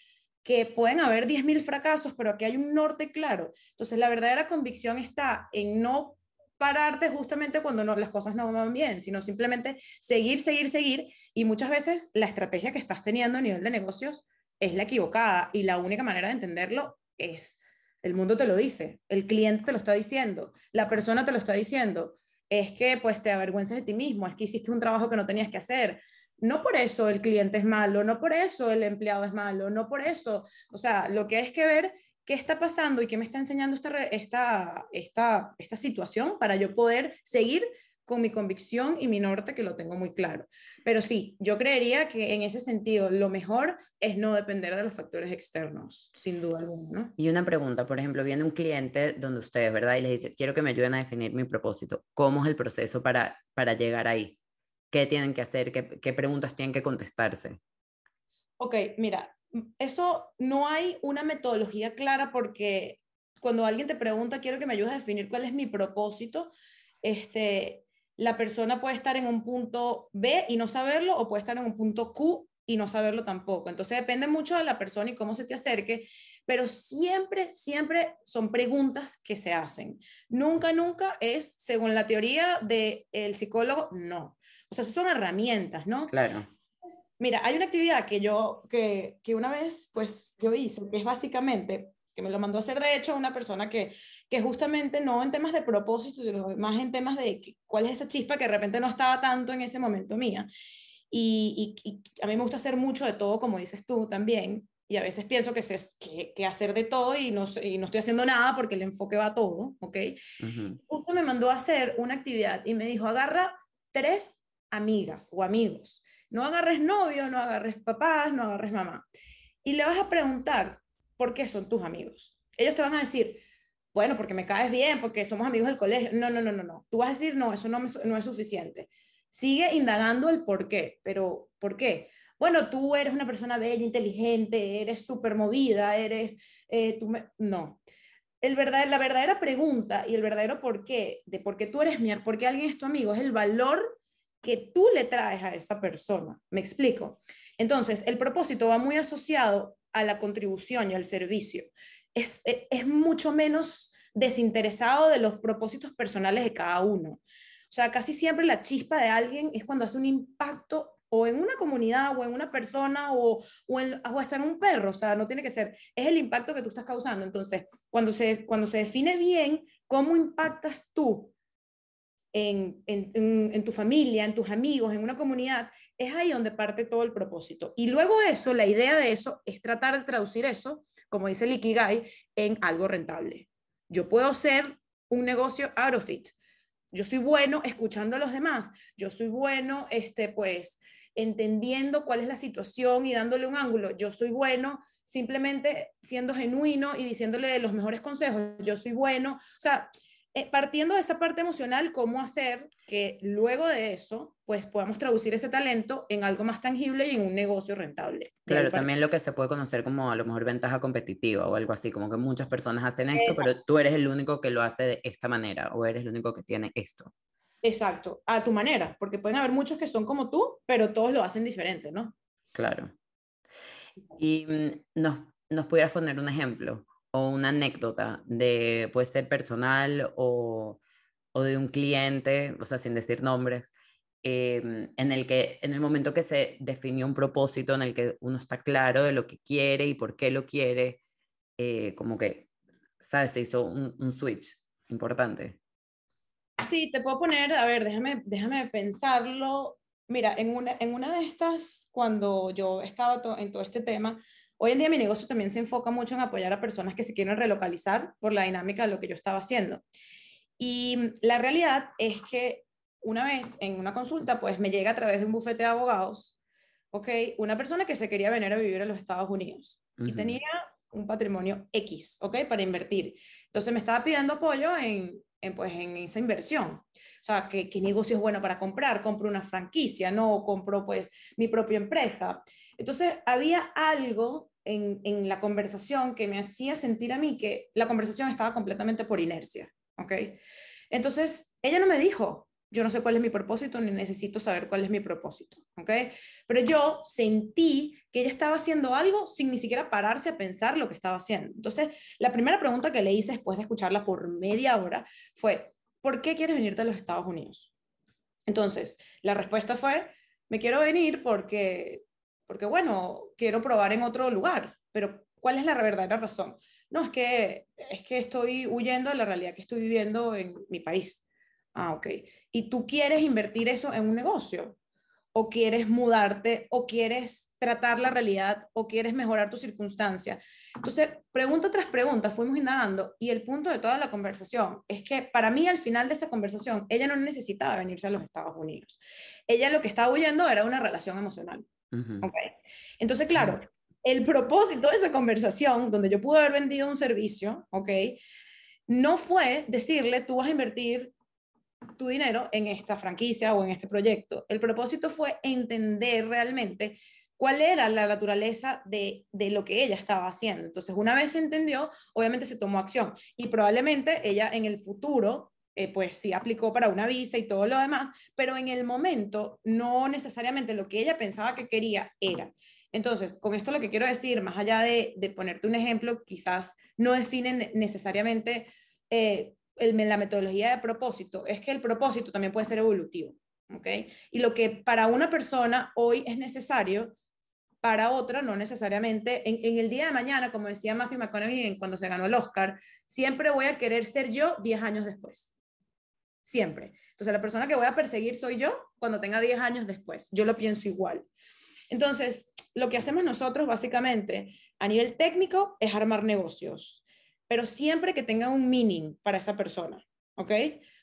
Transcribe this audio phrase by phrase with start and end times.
[0.45, 3.53] que pueden haber 10.000 fracasos, pero que hay un norte claro.
[3.73, 6.17] Entonces, la verdadera convicción está en no
[6.57, 11.09] pararte justamente cuando no, las cosas no van bien, sino simplemente seguir, seguir, seguir.
[11.35, 14.25] Y muchas veces la estrategia que estás teniendo a nivel de negocios
[14.61, 17.60] es la equivocada y la única manera de entenderlo es,
[18.03, 21.39] el mundo te lo dice, el cliente te lo está diciendo, la persona te lo
[21.39, 22.17] está diciendo,
[22.49, 25.27] es que pues te avergüences de ti mismo, es que hiciste un trabajo que no
[25.27, 26.01] tenías que hacer.
[26.39, 29.89] No por eso el cliente es malo, no por eso el empleado es malo, no
[29.89, 31.93] por eso, o sea, lo que hay que ver
[32.25, 36.75] qué está pasando y qué me está enseñando esta, esta, esta, esta situación para yo
[36.75, 37.65] poder seguir
[38.05, 40.47] con mi convicción y mi norte que lo tengo muy claro.
[40.85, 44.95] Pero sí, yo creería que en ese sentido lo mejor es no depender de los
[44.95, 47.13] factores externos, sin duda alguna.
[47.17, 49.97] Y una pregunta, por ejemplo, viene un cliente donde ustedes, ¿verdad?
[49.97, 52.05] Y les dice, quiero que me ayuden a definir mi propósito.
[52.15, 54.39] ¿Cómo es el proceso para, para llegar ahí?
[54.91, 55.71] ¿Qué tienen que hacer?
[55.73, 57.61] ¿Qué, qué preguntas tienen que contestarse?
[58.57, 59.37] Ok, mira,
[59.79, 63.01] eso no hay una metodología clara porque
[63.41, 66.53] cuando alguien te pregunta, quiero que me ayudes a definir cuál es mi propósito,
[67.03, 67.85] este,
[68.21, 71.65] la persona puede estar en un punto B y no saberlo o puede estar en
[71.65, 73.71] un punto Q y no saberlo tampoco.
[73.71, 76.07] Entonces depende mucho de la persona y cómo se te acerque,
[76.45, 79.99] pero siempre, siempre son preguntas que se hacen.
[80.29, 84.37] Nunca, nunca es, según la teoría del psicólogo, no.
[84.69, 86.07] O sea, son herramientas, ¿no?
[86.07, 86.47] Claro.
[87.19, 91.05] Mira, hay una actividad que yo, que, que una vez, pues, yo hice, que es
[91.05, 91.89] básicamente,
[92.21, 93.95] que me lo mandó a hacer, de hecho, una persona que,
[94.29, 98.09] que justamente no en temas de propósito, sino más en temas de cuál es esa
[98.09, 100.47] chispa que de repente no estaba tanto en ese momento mía.
[101.11, 104.97] Y, y, a mí me gusta hacer mucho de todo, como dices tú también, y
[104.97, 108.01] a veces pienso que, es que, que, hacer de todo y no, y no estoy
[108.01, 109.97] haciendo nada porque el enfoque va a todo, ¿ok?
[110.87, 113.57] Justo me mandó a hacer una actividad y me dijo, agarra
[113.93, 114.35] tres
[114.71, 119.07] amigas o amigos no agarres novio, no agarres papás, no agarres mamá.
[119.63, 120.81] Y le vas a preguntar,
[121.21, 122.35] ¿por qué son tus amigos?
[122.57, 123.37] Ellos te van a decir,
[123.93, 126.09] bueno, porque me caes bien, porque somos amigos del colegio.
[126.15, 126.87] No, no, no, no, no.
[126.89, 128.89] Tú vas a decir, no, eso no, no es suficiente.
[129.29, 132.09] Sigue indagando el por qué, pero ¿por qué?
[132.39, 136.39] Bueno, tú eres una persona bella, inteligente, eres súper movida, eres,
[136.71, 137.83] eh, tú no.
[138.41, 142.01] El verdad, la verdadera pregunta y el verdadero por qué, de por qué tú eres
[142.01, 144.01] mi, por qué alguien es tu amigo, es el valor
[144.41, 146.41] que tú le traes a esa persona.
[146.49, 147.21] ¿Me explico?
[147.59, 151.65] Entonces, el propósito va muy asociado a la contribución y al servicio.
[152.15, 157.11] Es, e, es, mucho menos desinteresado de los propósitos personales de cada uno.
[157.11, 161.37] O sea, casi siempre la chispa de alguien es cuando hace un impacto o en
[161.37, 164.93] una comunidad o en una persona o, o, en, o, hasta en un perro, o
[164.93, 167.25] sea, no tiene que ser, es el impacto que tú estás causando.
[167.25, 171.30] Entonces, cuando se, cuando se define bien cómo impactas tú
[172.33, 177.03] en, en, tu familia, en tus amigos, en una comunidad, es ahí donde parte todo
[177.03, 177.75] el propósito.
[177.77, 181.53] Y luego eso, la idea de eso es tratar de traducir eso, como dice el
[181.53, 183.49] Ikigai, en algo rentable.
[183.89, 186.29] Yo puedo ser un negocio out of it.
[186.93, 188.71] Yo soy bueno escuchando a los demás.
[188.97, 190.81] Yo soy bueno, este, pues,
[191.15, 193.97] entendiendo cuál es la situación y dándole un ángulo.
[193.97, 198.53] Yo soy bueno simplemente siendo genuino y diciéndole los mejores consejos.
[198.61, 199.35] Yo soy bueno.
[199.35, 199.91] O sea,
[200.33, 205.35] eh, partiendo de esa parte emocional, cómo hacer que luego de eso, pues podamos traducir
[205.35, 208.35] ese talento en algo más tangible y en un negocio rentable.
[208.47, 211.73] Claro, también lo que se puede conocer como a lo mejor ventaja competitiva o algo
[211.73, 214.85] así, como que muchas personas hacen esto, pero tú eres el único que lo hace
[214.85, 217.13] de esta manera o eres el único que tiene esto.
[217.61, 221.25] Exacto, a tu manera, porque pueden haber muchos que son como tú, pero todos lo
[221.25, 222.15] hacen diferente, ¿no?
[222.53, 222.93] Claro.
[224.21, 225.19] Y mm, nos,
[225.51, 230.81] nos pudieras poner un ejemplo o una anécdota de, puede ser personal o,
[231.33, 233.73] o de un cliente, o sea, sin decir nombres,
[234.23, 238.17] em, en el que en el momento que se definió un propósito, en el que
[238.21, 241.01] uno está claro de lo que quiere y por qué lo quiere,
[241.59, 242.49] eh, como que,
[243.01, 243.33] ¿sabes?
[243.33, 244.57] Se hizo un, un, switch
[244.89, 245.59] importante.
[246.69, 249.79] Sí, te puedo poner, a ver, déjame, déjame pensarlo.
[250.09, 254.19] Mira, en una, en una de estas, cuando yo estaba en todo este tema,
[254.63, 257.15] Hoy en día mi negocio también se enfoca mucho en apoyar a personas que se
[257.15, 259.83] quieren relocalizar por la dinámica de lo que yo estaba haciendo.
[260.59, 262.65] Y la realidad es que
[263.01, 266.41] una vez en una consulta, pues me llega a través de un bufete de abogados
[266.91, 267.09] ¿ok?
[267.39, 270.41] Una persona que se quería venir a vivir a los Estados Unidos y tenía
[270.93, 272.47] un patrimonio X, ¿ok?
[272.49, 273.15] Para invertir.
[273.47, 276.69] Entonces me estaba pidiendo apoyo en, en, pues, en esa inversión.
[276.69, 279.03] O sea, ¿qué, qué negocio es bueno para comprar?
[279.03, 280.43] Compro una franquicia, ¿no?
[280.43, 282.43] Compro pues mi propia empresa.
[282.79, 287.89] Entonces había algo en, en la conversación que me hacía sentir a mí que la
[287.89, 290.13] conversación estaba completamente por inercia, ¿ok?
[290.91, 294.69] Entonces ella no me dijo, yo no sé cuál es mi propósito ni necesito saber
[294.69, 295.91] cuál es mi propósito, ¿ok?
[296.47, 300.89] Pero yo sentí que ella estaba haciendo algo sin ni siquiera pararse a pensar lo
[300.89, 301.53] que estaba haciendo.
[301.55, 306.23] Entonces, la primera pregunta que le hice después de escucharla por media hora fue, ¿por
[306.23, 307.75] qué quieres venirte a los Estados Unidos?
[308.47, 310.09] Entonces, la respuesta fue,
[310.49, 312.03] me quiero venir porque,
[312.51, 316.57] porque bueno, quiero probar en otro lugar, pero ¿cuál es la verdadera razón?
[316.91, 320.81] No, es que, es que estoy huyendo de la realidad que estoy viviendo en mi
[320.81, 321.25] país.
[321.75, 322.09] Ah, ok.
[322.51, 324.77] ¿Y tú quieres invertir eso en un negocio?
[325.31, 326.67] ¿O quieres mudarte?
[326.71, 328.67] ¿O quieres tratar la realidad?
[328.73, 330.43] ¿O quieres mejorar tu circunstancia?
[330.75, 335.23] Entonces, pregunta tras pregunta, fuimos indagando y el punto de toda la conversación es que
[335.23, 338.99] para mí al final de esa conversación, ella no necesitaba venirse a los Estados Unidos.
[339.47, 341.65] Ella lo que estaba huyendo era una relación emocional.
[341.93, 342.27] Ujú.
[342.27, 342.35] ¿ok?
[342.99, 343.61] Entonces, claro,
[344.03, 347.91] el propósito de esa conversación, donde yo pude haber vendido un servicio, ¿ok?
[348.87, 351.13] No fue decirle, tú vas a invertir
[351.97, 354.47] tu dinero en esta franquicia o en este proyecto.
[354.49, 356.99] El propósito fue entender realmente
[357.37, 360.67] cuál era la naturaleza de, de lo que ella estaba haciendo.
[360.67, 365.53] Entonces, una vez se entendió, obviamente se tomó acción y probablemente ella en el futuro,
[365.81, 369.61] eh, pues sí aplicó para una visa y todo lo demás, pero en el momento
[369.65, 372.53] no necesariamente lo que ella pensaba que quería era.
[372.93, 377.13] Entonces, con esto lo que quiero decir, más allá de, ponerte un ejemplo, quizás no
[377.13, 378.67] definen necesariamente
[379.09, 383.35] eh, la metodología de propósito, es que el propósito también puede ser evolutivo,
[383.75, 383.87] ¿ok?
[384.33, 387.17] Y lo que para una persona hoy es necesario,
[387.81, 389.49] para otra no necesariamente.
[389.49, 392.79] En, en el día de mañana, como decía Matthew McConaughey cuando se ganó el Oscar,
[393.07, 395.57] siempre voy a querer ser yo 10 años después.
[396.43, 396.93] Siempre.
[397.13, 400.29] Entonces, la persona que voy a perseguir soy yo cuando tenga 10 años después.
[400.33, 401.25] Yo lo pienso igual.
[401.91, 407.05] Entonces, lo que hacemos nosotros básicamente a nivel técnico es armar negocios,
[407.49, 410.03] pero siempre que tenga un meaning para esa persona,
[410.37, 410.53] ¿ok?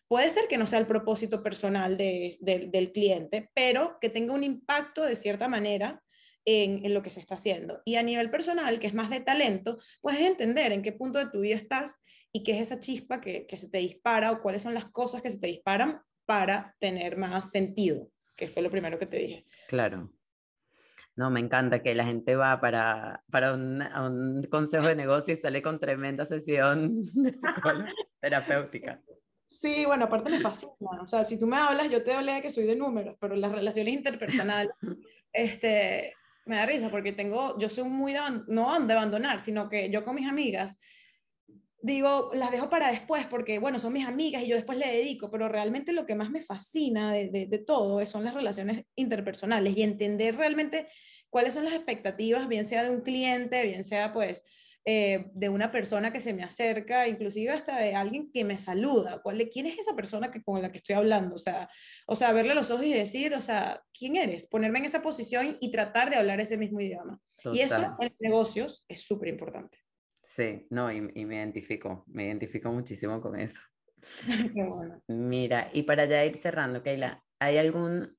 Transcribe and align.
Puede 0.08 0.30
ser 0.30 0.47
que 0.47 0.58
no 0.58 0.65
sea 0.65 0.80
el 0.80 0.88
propósito 0.88 1.43
personal 1.43 1.97
de- 1.97 2.38
de- 2.39 2.67
del 2.67 2.91
cliente, 2.93 3.50
pero 3.54 3.97
que 4.00 4.10
tenga 4.10 4.34
un 4.34 4.43
impacto 4.43 5.04
de 5.04 5.15
cierta 5.15 5.47
manera 5.50 6.02
en, 6.45 6.86
en 6.86 6.93
lo 6.93 7.04
que 7.04 7.10
se 7.10 7.19
está 7.19 7.36
haciendo. 7.36 7.82
Y 7.84 7.95
a 7.95 8.04
nivel 8.04 8.32
personal, 8.32 8.80
que 8.80 8.88
es 8.88 8.93
más 8.93 9.10
de 9.10 9.19
talento, 9.19 9.80
pues 10.00 10.17
es 10.17 10.26
entender 10.26 10.71
en 10.71 10.82
qué 10.82 10.93
punto 10.93 11.19
de 11.19 11.30
tu 11.30 11.41
vida 11.41 11.56
estás 11.58 12.02
y 12.38 12.43
qué 12.43 12.52
es 12.52 12.62
esa 12.62 12.80
chispa 12.80 13.19
que, 13.19 13.47
que 13.47 13.58
se 13.58 13.67
te 13.67 13.80
dispara 13.80 14.32
o 14.32 14.41
cuáles 14.41 14.62
son 14.62 14.76
las 14.76 14.86
cosas 14.86 15.23
que 15.23 15.32
se 15.32 15.39
te 15.39 15.47
disparan 15.47 16.02
para 16.28 16.76
tener 16.78 17.17
más 17.17 17.50
sentido, 17.50 18.12
que 18.36 18.47
fue 18.47 18.62
lo 18.62 18.69
primero 18.69 19.00
que 19.00 19.08
te 19.08 19.17
dije. 19.17 19.45
Claro. 19.67 20.12
No, 21.15 21.32
me 21.32 21.39
encanta 21.39 21.82
que 21.82 21.95
la 21.95 22.06
gente 22.06 22.36
va 22.36 22.62
para, 22.62 23.23
para 23.32 23.56
un, 23.56 23.82
a 23.82 24.06
un 24.06 24.43
consejo 24.52 24.86
de 24.86 24.95
negocio 24.95 25.34
y 25.34 25.38
sale 25.38 25.63
con 25.63 25.80
tremenda 25.80 26.26
sesión 26.26 27.06
de 27.12 27.34
psicóloga 27.34 27.91
terapéutica. 28.21 29.02
Sí, 29.43 29.86
bueno, 29.88 30.06
aparte 30.06 30.30
me 30.30 30.39
fascina. 30.39 31.02
O 31.02 31.08
sea, 31.08 31.26
si 31.26 31.39
tú 31.39 31.47
me 31.47 31.58
hablas, 31.58 31.89
yo 31.89 32.04
te 32.04 32.13
hablé 32.13 32.34
de 32.34 32.41
que 32.43 32.52
soy 32.52 32.65
de 32.65 32.76
números, 32.76 33.15
pero 33.19 33.36
las 33.36 33.52
relaciones 33.52 33.95
interpersonales, 33.95 34.73
este, 35.34 36.13
me 36.45 36.58
da 36.58 36.67
risa 36.67 36.91
porque 36.91 37.13
tengo, 37.13 37.58
yo 37.58 37.67
soy 37.67 37.86
muy 37.86 38.13
de, 38.13 38.19
no 38.47 38.80
de 38.86 38.93
abandonar, 38.93 39.39
sino 39.39 39.69
que 39.69 39.89
yo 39.89 40.06
con 40.06 40.13
mis 40.13 40.28
amigas, 40.28 40.78
digo, 41.88 42.30
las 42.34 42.52
dejo 42.52 42.69
para 42.69 42.91
después 42.91 43.26
porque, 43.26 43.60
bueno, 43.60 43.80
son 43.80 43.93
mis 43.93 44.06
amigas 44.06 44.43
y 44.43 44.47
yo 44.47 44.56
después 44.56 44.78
le 44.78 44.88
dedico, 44.88 45.32
pero 45.32 45.47
realmente 45.50 45.93
lo 45.93 46.06
que 46.06 46.15
más 46.15 46.30
me 46.30 46.43
fascina 46.43 47.13
de, 47.13 47.30
de, 47.30 47.47
de 47.47 47.58
todo 47.58 48.06
son 48.06 48.23
las 48.23 48.34
relaciones 48.34 48.86
interpersonales 48.95 49.76
y 49.76 49.82
entender 49.82 50.36
realmente 50.38 50.88
cuáles 51.30 51.54
son 51.54 51.65
las 51.65 51.73
expectativas, 51.73 52.47
bien 52.47 52.65
sea 52.65 52.84
de 52.84 52.91
un 52.91 53.02
cliente, 53.02 53.63
bien 53.63 53.84
sea 53.84 54.13
pues 54.13 54.43
eh, 54.89 55.26
de 55.34 55.50
una 55.50 55.69
persona 55.69 56.13
que 56.13 56.21
se 56.21 56.34
me 56.34 56.43
acerca, 56.43 57.10
inclusive 57.10 57.52
hasta 57.52 57.78
de 57.78 57.93
alguien 57.93 58.32
que 58.32 58.45
me 58.45 58.58
saluda. 58.58 59.21
¿Cuál, 59.21 59.50
¿Quién 59.50 59.65
es 59.65 59.78
esa 59.78 59.93
persona 59.97 60.32
que, 60.32 60.41
con 60.41 60.62
la 60.62 60.71
que 60.71 60.78
estoy 60.78 60.95
hablando? 60.95 61.36
O 61.36 61.38
sea, 61.38 61.69
o 62.06 62.15
sea, 62.15 62.32
verle 62.32 62.56
los 62.56 62.71
ojos 62.71 62.86
y 62.86 62.93
decir, 62.93 63.34
o 63.34 63.41
sea, 63.41 63.84
¿quién 63.91 64.15
eres? 64.15 64.47
Ponerme 64.47 64.80
en 64.80 64.86
esa 64.86 65.02
posición 65.02 65.58
y 65.60 65.71
tratar 65.71 66.10
de 66.10 66.15
hablar 66.15 66.39
ese 66.39 66.56
mismo 66.56 66.80
idioma. 66.80 67.19
Y 67.52 67.60
eso 67.60 67.97
en 68.00 68.15
negocios 68.19 68.86
es 68.88 69.02
súper 69.02 69.28
importante. 69.28 69.78
Sí, 70.28 70.68
no, 70.72 70.92
y, 70.92 70.98
y 71.16 71.26
me 71.26 71.38
identifico, 71.38 72.04
me 72.08 72.26
identifico 72.26 72.70
muchísimo 72.70 73.22
con 73.22 73.40
eso. 73.40 73.62
Qué 74.54 74.62
bueno. 74.62 75.02
Mira, 75.08 75.70
y 75.72 75.84
para 75.84 76.04
ya 76.04 76.26
ir 76.26 76.36
cerrando, 76.36 76.84
Keila, 76.84 77.24
¿hay 77.40 77.56
algún 77.56 78.13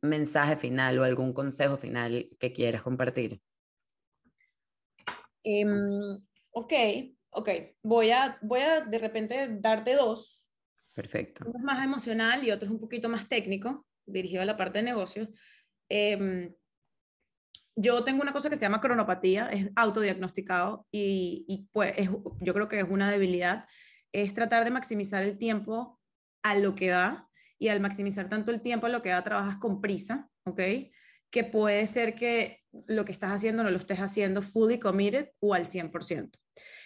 mensaje 0.00 0.56
final 0.56 0.98
o 0.98 1.04
algún 1.04 1.34
consejo 1.34 1.76
final 1.76 2.30
que 2.40 2.54
quieras 2.54 2.80
compartir? 2.80 3.42
Em, 5.42 5.70
ok, 6.50 6.72
ok. 7.28 7.50
Voy 7.82 8.10
a, 8.10 8.38
voy 8.40 8.60
a 8.60 8.80
de 8.80 8.98
repente 8.98 9.58
darte 9.60 9.96
dos. 9.96 10.42
Perfecto. 10.94 11.44
Uno 11.44 11.58
es 11.58 11.64
más 11.64 11.84
emocional 11.84 12.42
y 12.42 12.52
otro 12.52 12.68
es 12.68 12.72
un 12.72 12.80
poquito 12.80 13.10
más 13.10 13.28
técnico, 13.28 13.86
dirigido 14.06 14.40
a 14.40 14.46
la 14.46 14.56
parte 14.56 14.78
de 14.78 14.84
negocios. 14.84 15.28
Em, 15.90 16.54
yo 17.76 18.04
tengo 18.04 18.22
una 18.22 18.32
cosa 18.32 18.50
que 18.50 18.56
se 18.56 18.62
llama 18.62 18.80
cronopatía, 18.80 19.48
es 19.48 19.70
autodiagnosticado 19.76 20.86
y, 20.92 21.68
pues 21.72 21.94
es- 21.96 22.10
yo 22.40 22.54
creo 22.54 22.68
que 22.68 22.80
es 22.80 22.86
una 22.88 23.10
debilidad, 23.10 23.66
es 24.12 24.34
tratar 24.34 24.64
de 24.64 24.70
maximizar 24.70 25.22
el 25.22 25.38
tiempo 25.38 26.00
a 26.42 26.54
lo 26.56 26.74
que 26.74 26.88
da 26.88 27.28
y 27.58 27.68
al 27.68 27.80
maximizar 27.80 28.28
tanto 28.28 28.52
el 28.52 28.60
tiempo 28.60 28.86
a 28.86 28.90
lo 28.90 29.02
que 29.02 29.08
da 29.10 29.24
trabajas 29.24 29.56
con 29.56 29.80
prisa, 29.80 30.28
¿ok? 30.44 30.60
Que 31.30 31.44
puede 31.44 31.86
ser 31.86 32.14
que 32.14 32.60
lo 32.86 33.04
que 33.04 33.12
estás 33.12 33.32
haciendo 33.32 33.62
no 33.62 33.70
lo 33.70 33.78
estés 33.78 33.98
haciendo 33.98 34.42
fully 34.42 34.78
committed 34.78 35.30
o 35.40 35.54
al 35.54 35.66
100%. 35.66 36.38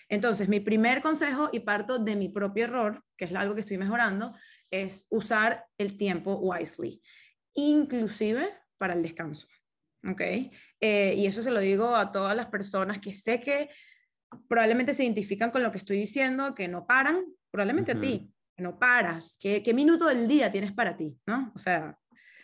Entonces, 0.09 0.49
mi 0.49 0.61
primer 0.61 1.03
consejo, 1.03 1.51
y 1.53 1.61
parto 1.61 1.99
de 1.99 2.17
mi 2.17 2.29
propio 2.31 2.65
error, 2.65 3.05
que 3.17 3.27
es 3.27 3.35
algo 3.35 3.55
que 3.55 3.61
estoy 3.61 3.77
mejorando, 3.77 4.35
es 4.71 5.07
usar 5.11 5.67
el 5.77 5.99
tiempo 5.99 6.37
wisely, 6.37 7.03
inclusive 7.55 8.49
para 8.79 8.95
el 8.95 9.03
descanso. 9.03 9.49
¿Ok? 10.07 10.21
Eh, 10.81 11.15
y 11.17 11.27
eso 11.27 11.43
se 11.43 11.51
lo 11.51 11.61
digo 11.61 11.97
a 11.97 12.13
todas 12.13 12.37
las 12.37 12.47
personas 12.47 12.99
que 13.01 13.13
sé 13.13 13.41
que 13.41 13.69
probablemente 14.49 14.95
se 14.95 15.05
identifican 15.05 15.51
con 15.51 15.63
lo 15.63 15.73
que 15.73 15.79
estoy 15.79 15.99
diciendo, 15.99 16.55
que 16.55 16.69
no 16.69 16.87
paran, 16.87 17.25
probablemente 17.51 17.93
a 17.93 18.01
ti, 18.01 18.31
que 18.57 18.63
no 18.63 18.79
paras, 18.79 19.37
¿qué, 19.41 19.63
qué 19.63 19.73
minuto 19.73 20.07
del 20.07 20.29
día 20.29 20.53
tienes 20.53 20.73
para 20.73 20.97
ti? 20.97 21.17
¿No? 21.27 21.51
O 21.55 21.59
sea, 21.59 21.99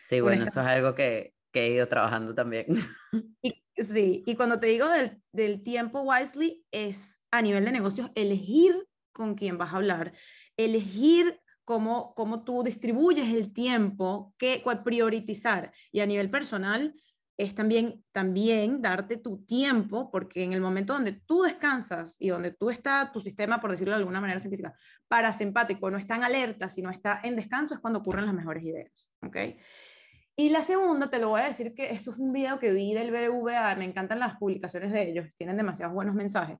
Sí, 0.08 0.20
bueno, 0.20 0.44
eso 0.44 0.60
es 0.60 0.66
algo 0.66 0.94
que, 0.94 1.34
que 1.52 1.66
he 1.66 1.70
ido 1.72 1.86
trabajando 1.86 2.34
también. 2.34 2.66
Y, 3.76 3.82
sí, 3.82 4.22
y 4.26 4.36
cuando 4.36 4.60
te 4.60 4.68
digo 4.68 4.86
del, 4.88 5.20
del 5.32 5.62
tiempo 5.64 6.02
wisely, 6.02 6.64
es 6.70 7.20
a 7.32 7.42
nivel 7.42 7.64
de 7.64 7.72
negocios 7.72 8.10
elegir 8.14 8.86
con 9.12 9.34
quién 9.34 9.58
vas 9.58 9.72
a 9.72 9.76
hablar, 9.76 10.12
elegir 10.56 11.40
cómo, 11.64 12.14
cómo 12.14 12.44
tú 12.44 12.62
distribuyes 12.62 13.34
el 13.34 13.52
tiempo, 13.52 14.32
qué, 14.38 14.62
cuál 14.62 14.84
priorizar. 14.84 15.72
Y 15.90 16.00
a 16.00 16.06
nivel 16.06 16.30
personal, 16.30 16.94
es 17.36 17.54
también, 17.54 18.04
también 18.12 18.80
darte 18.80 19.16
tu 19.16 19.44
tiempo, 19.44 20.10
porque 20.10 20.44
en 20.44 20.52
el 20.52 20.60
momento 20.60 20.92
donde 20.92 21.20
tú 21.26 21.42
descansas 21.42 22.16
y 22.18 22.28
donde 22.28 22.52
tú 22.52 22.70
está 22.70 23.10
tu 23.12 23.20
sistema, 23.20 23.60
por 23.60 23.70
decirlo 23.70 23.92
de 23.92 23.98
alguna 23.98 24.20
manera 24.20 24.38
científica, 24.38 24.74
parasimpático, 25.08 25.90
no 25.90 25.98
está 25.98 26.16
en 26.16 26.24
alerta, 26.24 26.68
sino 26.68 26.90
está 26.90 27.20
en 27.24 27.36
descanso, 27.36 27.74
es 27.74 27.80
cuando 27.80 28.00
ocurren 28.00 28.26
las 28.26 28.34
mejores 28.34 28.62
ideas. 28.62 29.12
¿ok? 29.22 29.36
Y 30.36 30.50
la 30.50 30.62
segunda, 30.62 31.10
te 31.10 31.18
lo 31.18 31.28
voy 31.28 31.42
a 31.42 31.46
decir 31.46 31.74
que 31.74 31.90
esto 31.90 32.10
es 32.10 32.18
un 32.18 32.32
video 32.32 32.58
que 32.58 32.72
vi 32.72 32.92
del 32.92 33.10
BBVA, 33.10 33.76
me 33.76 33.84
encantan 33.84 34.18
las 34.18 34.36
publicaciones 34.36 34.92
de 34.92 35.08
ellos, 35.08 35.28
tienen 35.36 35.56
demasiados 35.56 35.94
buenos 35.94 36.14
mensajes. 36.14 36.58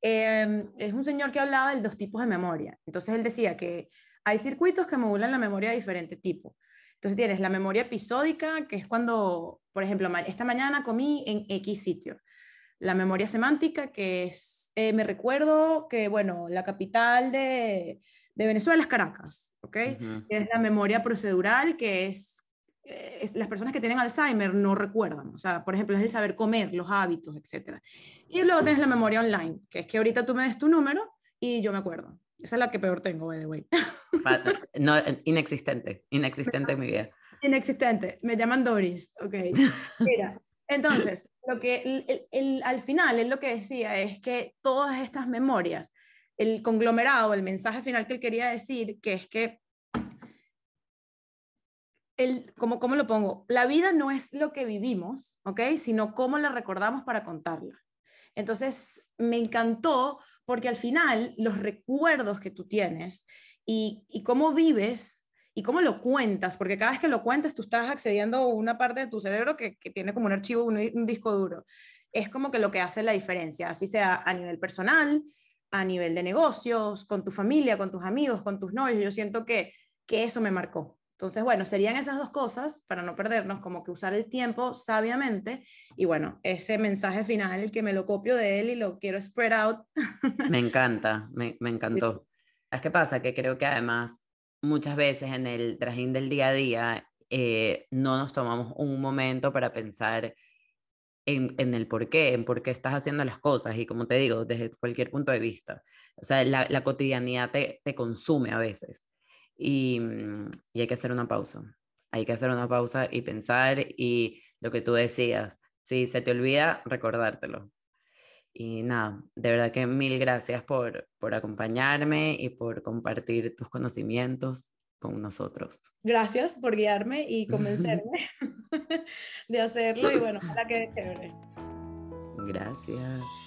Em, 0.00 0.70
es 0.78 0.92
un 0.92 1.04
señor 1.04 1.32
que 1.32 1.40
hablaba 1.40 1.74
de 1.74 1.82
dos 1.82 1.96
tipos 1.96 2.20
de 2.20 2.26
memoria. 2.26 2.78
Entonces 2.86 3.14
él 3.14 3.22
decía 3.22 3.56
que 3.56 3.88
hay 4.24 4.38
circuitos 4.38 4.86
que 4.86 4.96
modulan 4.96 5.30
la 5.30 5.38
memoria 5.38 5.70
de 5.70 5.76
diferente 5.76 6.16
tipo. 6.16 6.56
Entonces 7.04 7.18
tienes 7.18 7.40
la 7.40 7.50
memoria 7.50 7.82
episódica, 7.82 8.66
que 8.66 8.76
es 8.76 8.86
cuando, 8.86 9.60
por 9.74 9.82
ejemplo, 9.82 10.10
esta 10.26 10.42
mañana 10.42 10.82
comí 10.82 11.22
en 11.26 11.44
X 11.50 11.82
sitio. 11.82 12.16
La 12.78 12.94
memoria 12.94 13.28
semántica, 13.28 13.92
que 13.92 14.24
es, 14.24 14.72
eh, 14.74 14.94
me 14.94 15.04
recuerdo 15.04 15.86
que, 15.86 16.08
bueno, 16.08 16.46
la 16.48 16.64
capital 16.64 17.30
de, 17.30 18.00
de 18.34 18.46
Venezuela 18.46 18.82
es 18.82 18.86
Caracas, 18.86 19.54
¿ok? 19.60 19.76
Tienes 20.28 20.48
la 20.50 20.58
memoria 20.58 21.02
procedural, 21.02 21.76
que 21.76 22.06
es 22.06 22.42
es, 22.84 23.34
las 23.34 23.48
personas 23.48 23.74
que 23.74 23.80
tienen 23.80 23.98
Alzheimer 23.98 24.54
no 24.54 24.74
recuerdan, 24.74 25.28
o 25.34 25.38
sea, 25.38 25.62
por 25.62 25.74
ejemplo, 25.74 25.98
es 25.98 26.02
el 26.02 26.10
saber 26.10 26.34
comer, 26.34 26.72
los 26.72 26.90
hábitos, 26.90 27.36
etc. 27.36 27.82
Y 28.28 28.42
luego 28.44 28.62
tienes 28.62 28.80
la 28.80 28.86
memoria 28.86 29.20
online, 29.20 29.60
que 29.68 29.80
es 29.80 29.86
que 29.86 29.98
ahorita 29.98 30.24
tú 30.24 30.34
me 30.34 30.44
des 30.44 30.56
tu 30.56 30.68
número 30.68 31.02
y 31.38 31.60
yo 31.60 31.70
me 31.70 31.78
acuerdo. 31.78 32.18
Esa 32.44 32.56
es 32.56 32.60
la 32.60 32.70
que 32.70 32.78
peor 32.78 33.00
tengo, 33.00 33.28
by 33.28 33.40
the 33.40 33.46
way. 33.46 33.66
No, 34.78 34.94
inexistente, 35.24 36.04
inexistente 36.10 36.72
en 36.72 36.78
mi 36.78 36.86
vida. 36.86 37.08
Inexistente, 37.40 38.18
me 38.22 38.36
llaman 38.36 38.62
Doris, 38.62 39.12
ok. 39.18 39.34
Mira, 40.00 40.40
entonces, 40.68 41.30
lo 41.46 41.58
que 41.58 42.04
el, 42.30 42.62
al 42.62 42.82
final 42.82 43.18
él 43.18 43.30
lo 43.30 43.40
que 43.40 43.54
decía 43.54 43.96
es 43.98 44.20
que 44.20 44.54
todas 44.60 45.00
estas 45.00 45.26
memorias, 45.26 45.92
el 46.36 46.62
conglomerado, 46.62 47.32
el 47.32 47.42
mensaje 47.42 47.82
final 47.82 48.06
que 48.06 48.14
él 48.14 48.20
quería 48.20 48.50
decir, 48.50 49.00
que 49.00 49.14
es 49.14 49.26
que 49.26 49.60
el, 52.18 52.52
como, 52.58 52.78
¿cómo 52.78 52.94
lo 52.94 53.06
pongo? 53.06 53.46
La 53.48 53.66
vida 53.66 53.92
no 53.92 54.10
es 54.10 54.34
lo 54.34 54.52
que 54.52 54.66
vivimos, 54.66 55.40
¿ok? 55.44 55.60
Sino 55.76 56.14
cómo 56.14 56.36
la 56.36 56.50
recordamos 56.50 57.04
para 57.04 57.24
contarla. 57.24 57.80
Entonces, 58.34 59.04
me 59.16 59.38
encantó 59.38 60.18
porque 60.44 60.68
al 60.68 60.76
final 60.76 61.34
los 61.36 61.58
recuerdos 61.58 62.40
que 62.40 62.50
tú 62.50 62.66
tienes 62.66 63.26
y, 63.66 64.04
cómo 64.24 64.52
vives 64.52 65.28
y 65.54 65.62
cómo 65.62 65.80
lo 65.80 66.00
cuentas, 66.00 66.56
porque 66.56 66.78
cada 66.78 66.92
vez 66.92 67.00
que 67.00 67.08
lo 67.08 67.22
cuentas 67.22 67.54
tú 67.54 67.62
estás 67.62 67.88
accediendo 67.90 68.38
a 68.38 68.46
una 68.46 68.76
parte 68.76 69.00
de 69.00 69.06
tu 69.06 69.20
cerebro 69.20 69.56
que, 69.56 69.76
que 69.76 69.90
tiene 69.90 70.12
como 70.12 70.26
un 70.26 70.32
archivo, 70.32 70.64
un, 70.64 70.76
un 70.76 71.06
disco 71.06 71.32
duro. 71.32 71.64
Es 72.12 72.28
como 72.28 72.50
que 72.50 72.58
lo 72.58 72.70
que 72.70 72.80
hace 72.80 73.02
la 73.02 73.12
diferencia, 73.12 73.70
así 73.70 73.86
sea 73.86 74.22
a 74.24 74.34
nivel 74.34 74.58
personal, 74.58 75.22
a 75.70 75.84
nivel 75.84 76.14
de 76.14 76.22
negocios, 76.22 77.04
con 77.06 77.24
tu 77.24 77.30
familia, 77.30 77.76
con 77.78 77.90
tus 77.90 78.02
amigos, 78.02 78.42
con 78.42 78.60
tus 78.60 78.72
novios. 78.72 79.02
Yo 79.02 79.10
siento 79.10 79.44
que, 79.44 79.72
que 80.06 80.24
eso 80.24 80.40
me 80.40 80.50
marcó. 80.50 80.98
Entonces, 81.14 81.44
bueno, 81.44 81.64
serían 81.64 81.96
esas 81.96 82.18
dos 82.18 82.30
cosas 82.30 82.82
para 82.88 83.02
no 83.02 83.14
perdernos, 83.14 83.60
como 83.60 83.84
que 83.84 83.92
usar 83.92 84.14
el 84.14 84.28
tiempo 84.28 84.74
sabiamente 84.74 85.64
y 85.96 86.06
bueno, 86.06 86.40
ese 86.42 86.76
mensaje 86.76 87.22
final 87.22 87.70
que 87.70 87.82
me 87.82 87.92
lo 87.92 88.04
copio 88.04 88.34
de 88.34 88.58
él 88.58 88.70
y 88.70 88.74
lo 88.74 88.98
quiero 88.98 89.22
spread 89.22 89.52
out. 89.52 89.86
Me 90.50 90.58
encanta, 90.58 91.28
me, 91.32 91.56
me 91.60 91.70
encantó. 91.70 92.26
Es 92.70 92.80
que 92.80 92.90
pasa 92.90 93.22
que 93.22 93.32
creo 93.32 93.56
que 93.56 93.66
además 93.66 94.20
muchas 94.60 94.96
veces 94.96 95.32
en 95.32 95.46
el 95.46 95.78
trajín 95.78 96.12
del 96.12 96.28
día 96.28 96.48
a 96.48 96.52
día 96.52 97.08
eh, 97.30 97.86
no 97.90 98.18
nos 98.18 98.32
tomamos 98.32 98.72
un 98.76 99.00
momento 99.00 99.52
para 99.52 99.72
pensar 99.72 100.34
en, 101.26 101.54
en, 101.58 101.74
el 101.74 101.86
por 101.86 102.08
qué, 102.08 102.34
en 102.34 102.44
por 102.44 102.62
qué 102.62 102.72
estás 102.72 102.94
haciendo 102.94 103.24
las 103.24 103.38
cosas 103.38 103.76
y 103.76 103.86
como 103.86 104.06
te 104.06 104.16
digo, 104.16 104.44
desde 104.44 104.70
cualquier 104.70 105.10
punto 105.10 105.30
de 105.30 105.38
vista. 105.38 105.82
O 106.16 106.24
sea, 106.24 106.44
la, 106.44 106.66
la 106.68 106.82
cotidianidad 106.82 107.52
te, 107.52 107.80
te 107.84 107.94
consume 107.94 108.50
a 108.50 108.58
veces. 108.58 109.06
Mm, 109.58 110.50
y, 110.72 110.80
hay 110.80 110.86
que 110.86 110.94
hacer 110.94 111.12
una 111.12 111.28
pausa. 111.28 111.76
Hay 112.10 112.24
que 112.24 112.32
hacer 112.32 112.50
una 112.50 112.68
pausa 112.68 113.08
y 113.10 113.22
pensar 113.22 113.78
y 113.80 114.42
lo 114.60 114.70
que 114.70 114.80
tú 114.80 114.92
decías, 114.92 115.60
si 115.82 116.06
se 116.06 116.20
te 116.20 116.30
olvida, 116.30 116.82
recordártelo. 116.84 117.70
Y 118.52 118.82
nada, 118.82 119.22
de 119.34 119.50
verdad 119.50 119.72
que 119.72 119.86
mil 119.86 120.18
gracias 120.18 120.62
por, 120.62 121.08
por 121.18 121.34
acompañarme 121.34 122.36
y 122.38 122.50
por 122.50 122.82
compartir 122.82 123.56
tus 123.56 123.68
conocimientos 123.68 124.68
con 125.00 125.20
nosotros. 125.20 125.92
Gracias 126.04 126.54
por 126.54 126.76
guiarme 126.76 127.26
y 127.28 127.48
convencerme 127.48 128.30
de 129.48 129.60
hacerlo 129.60 130.10
y 130.10 130.18
bueno, 130.18 130.38
ojalá 130.42 130.66
que 130.66 130.88
chévere. 130.94 131.32
Gracias. 132.46 133.43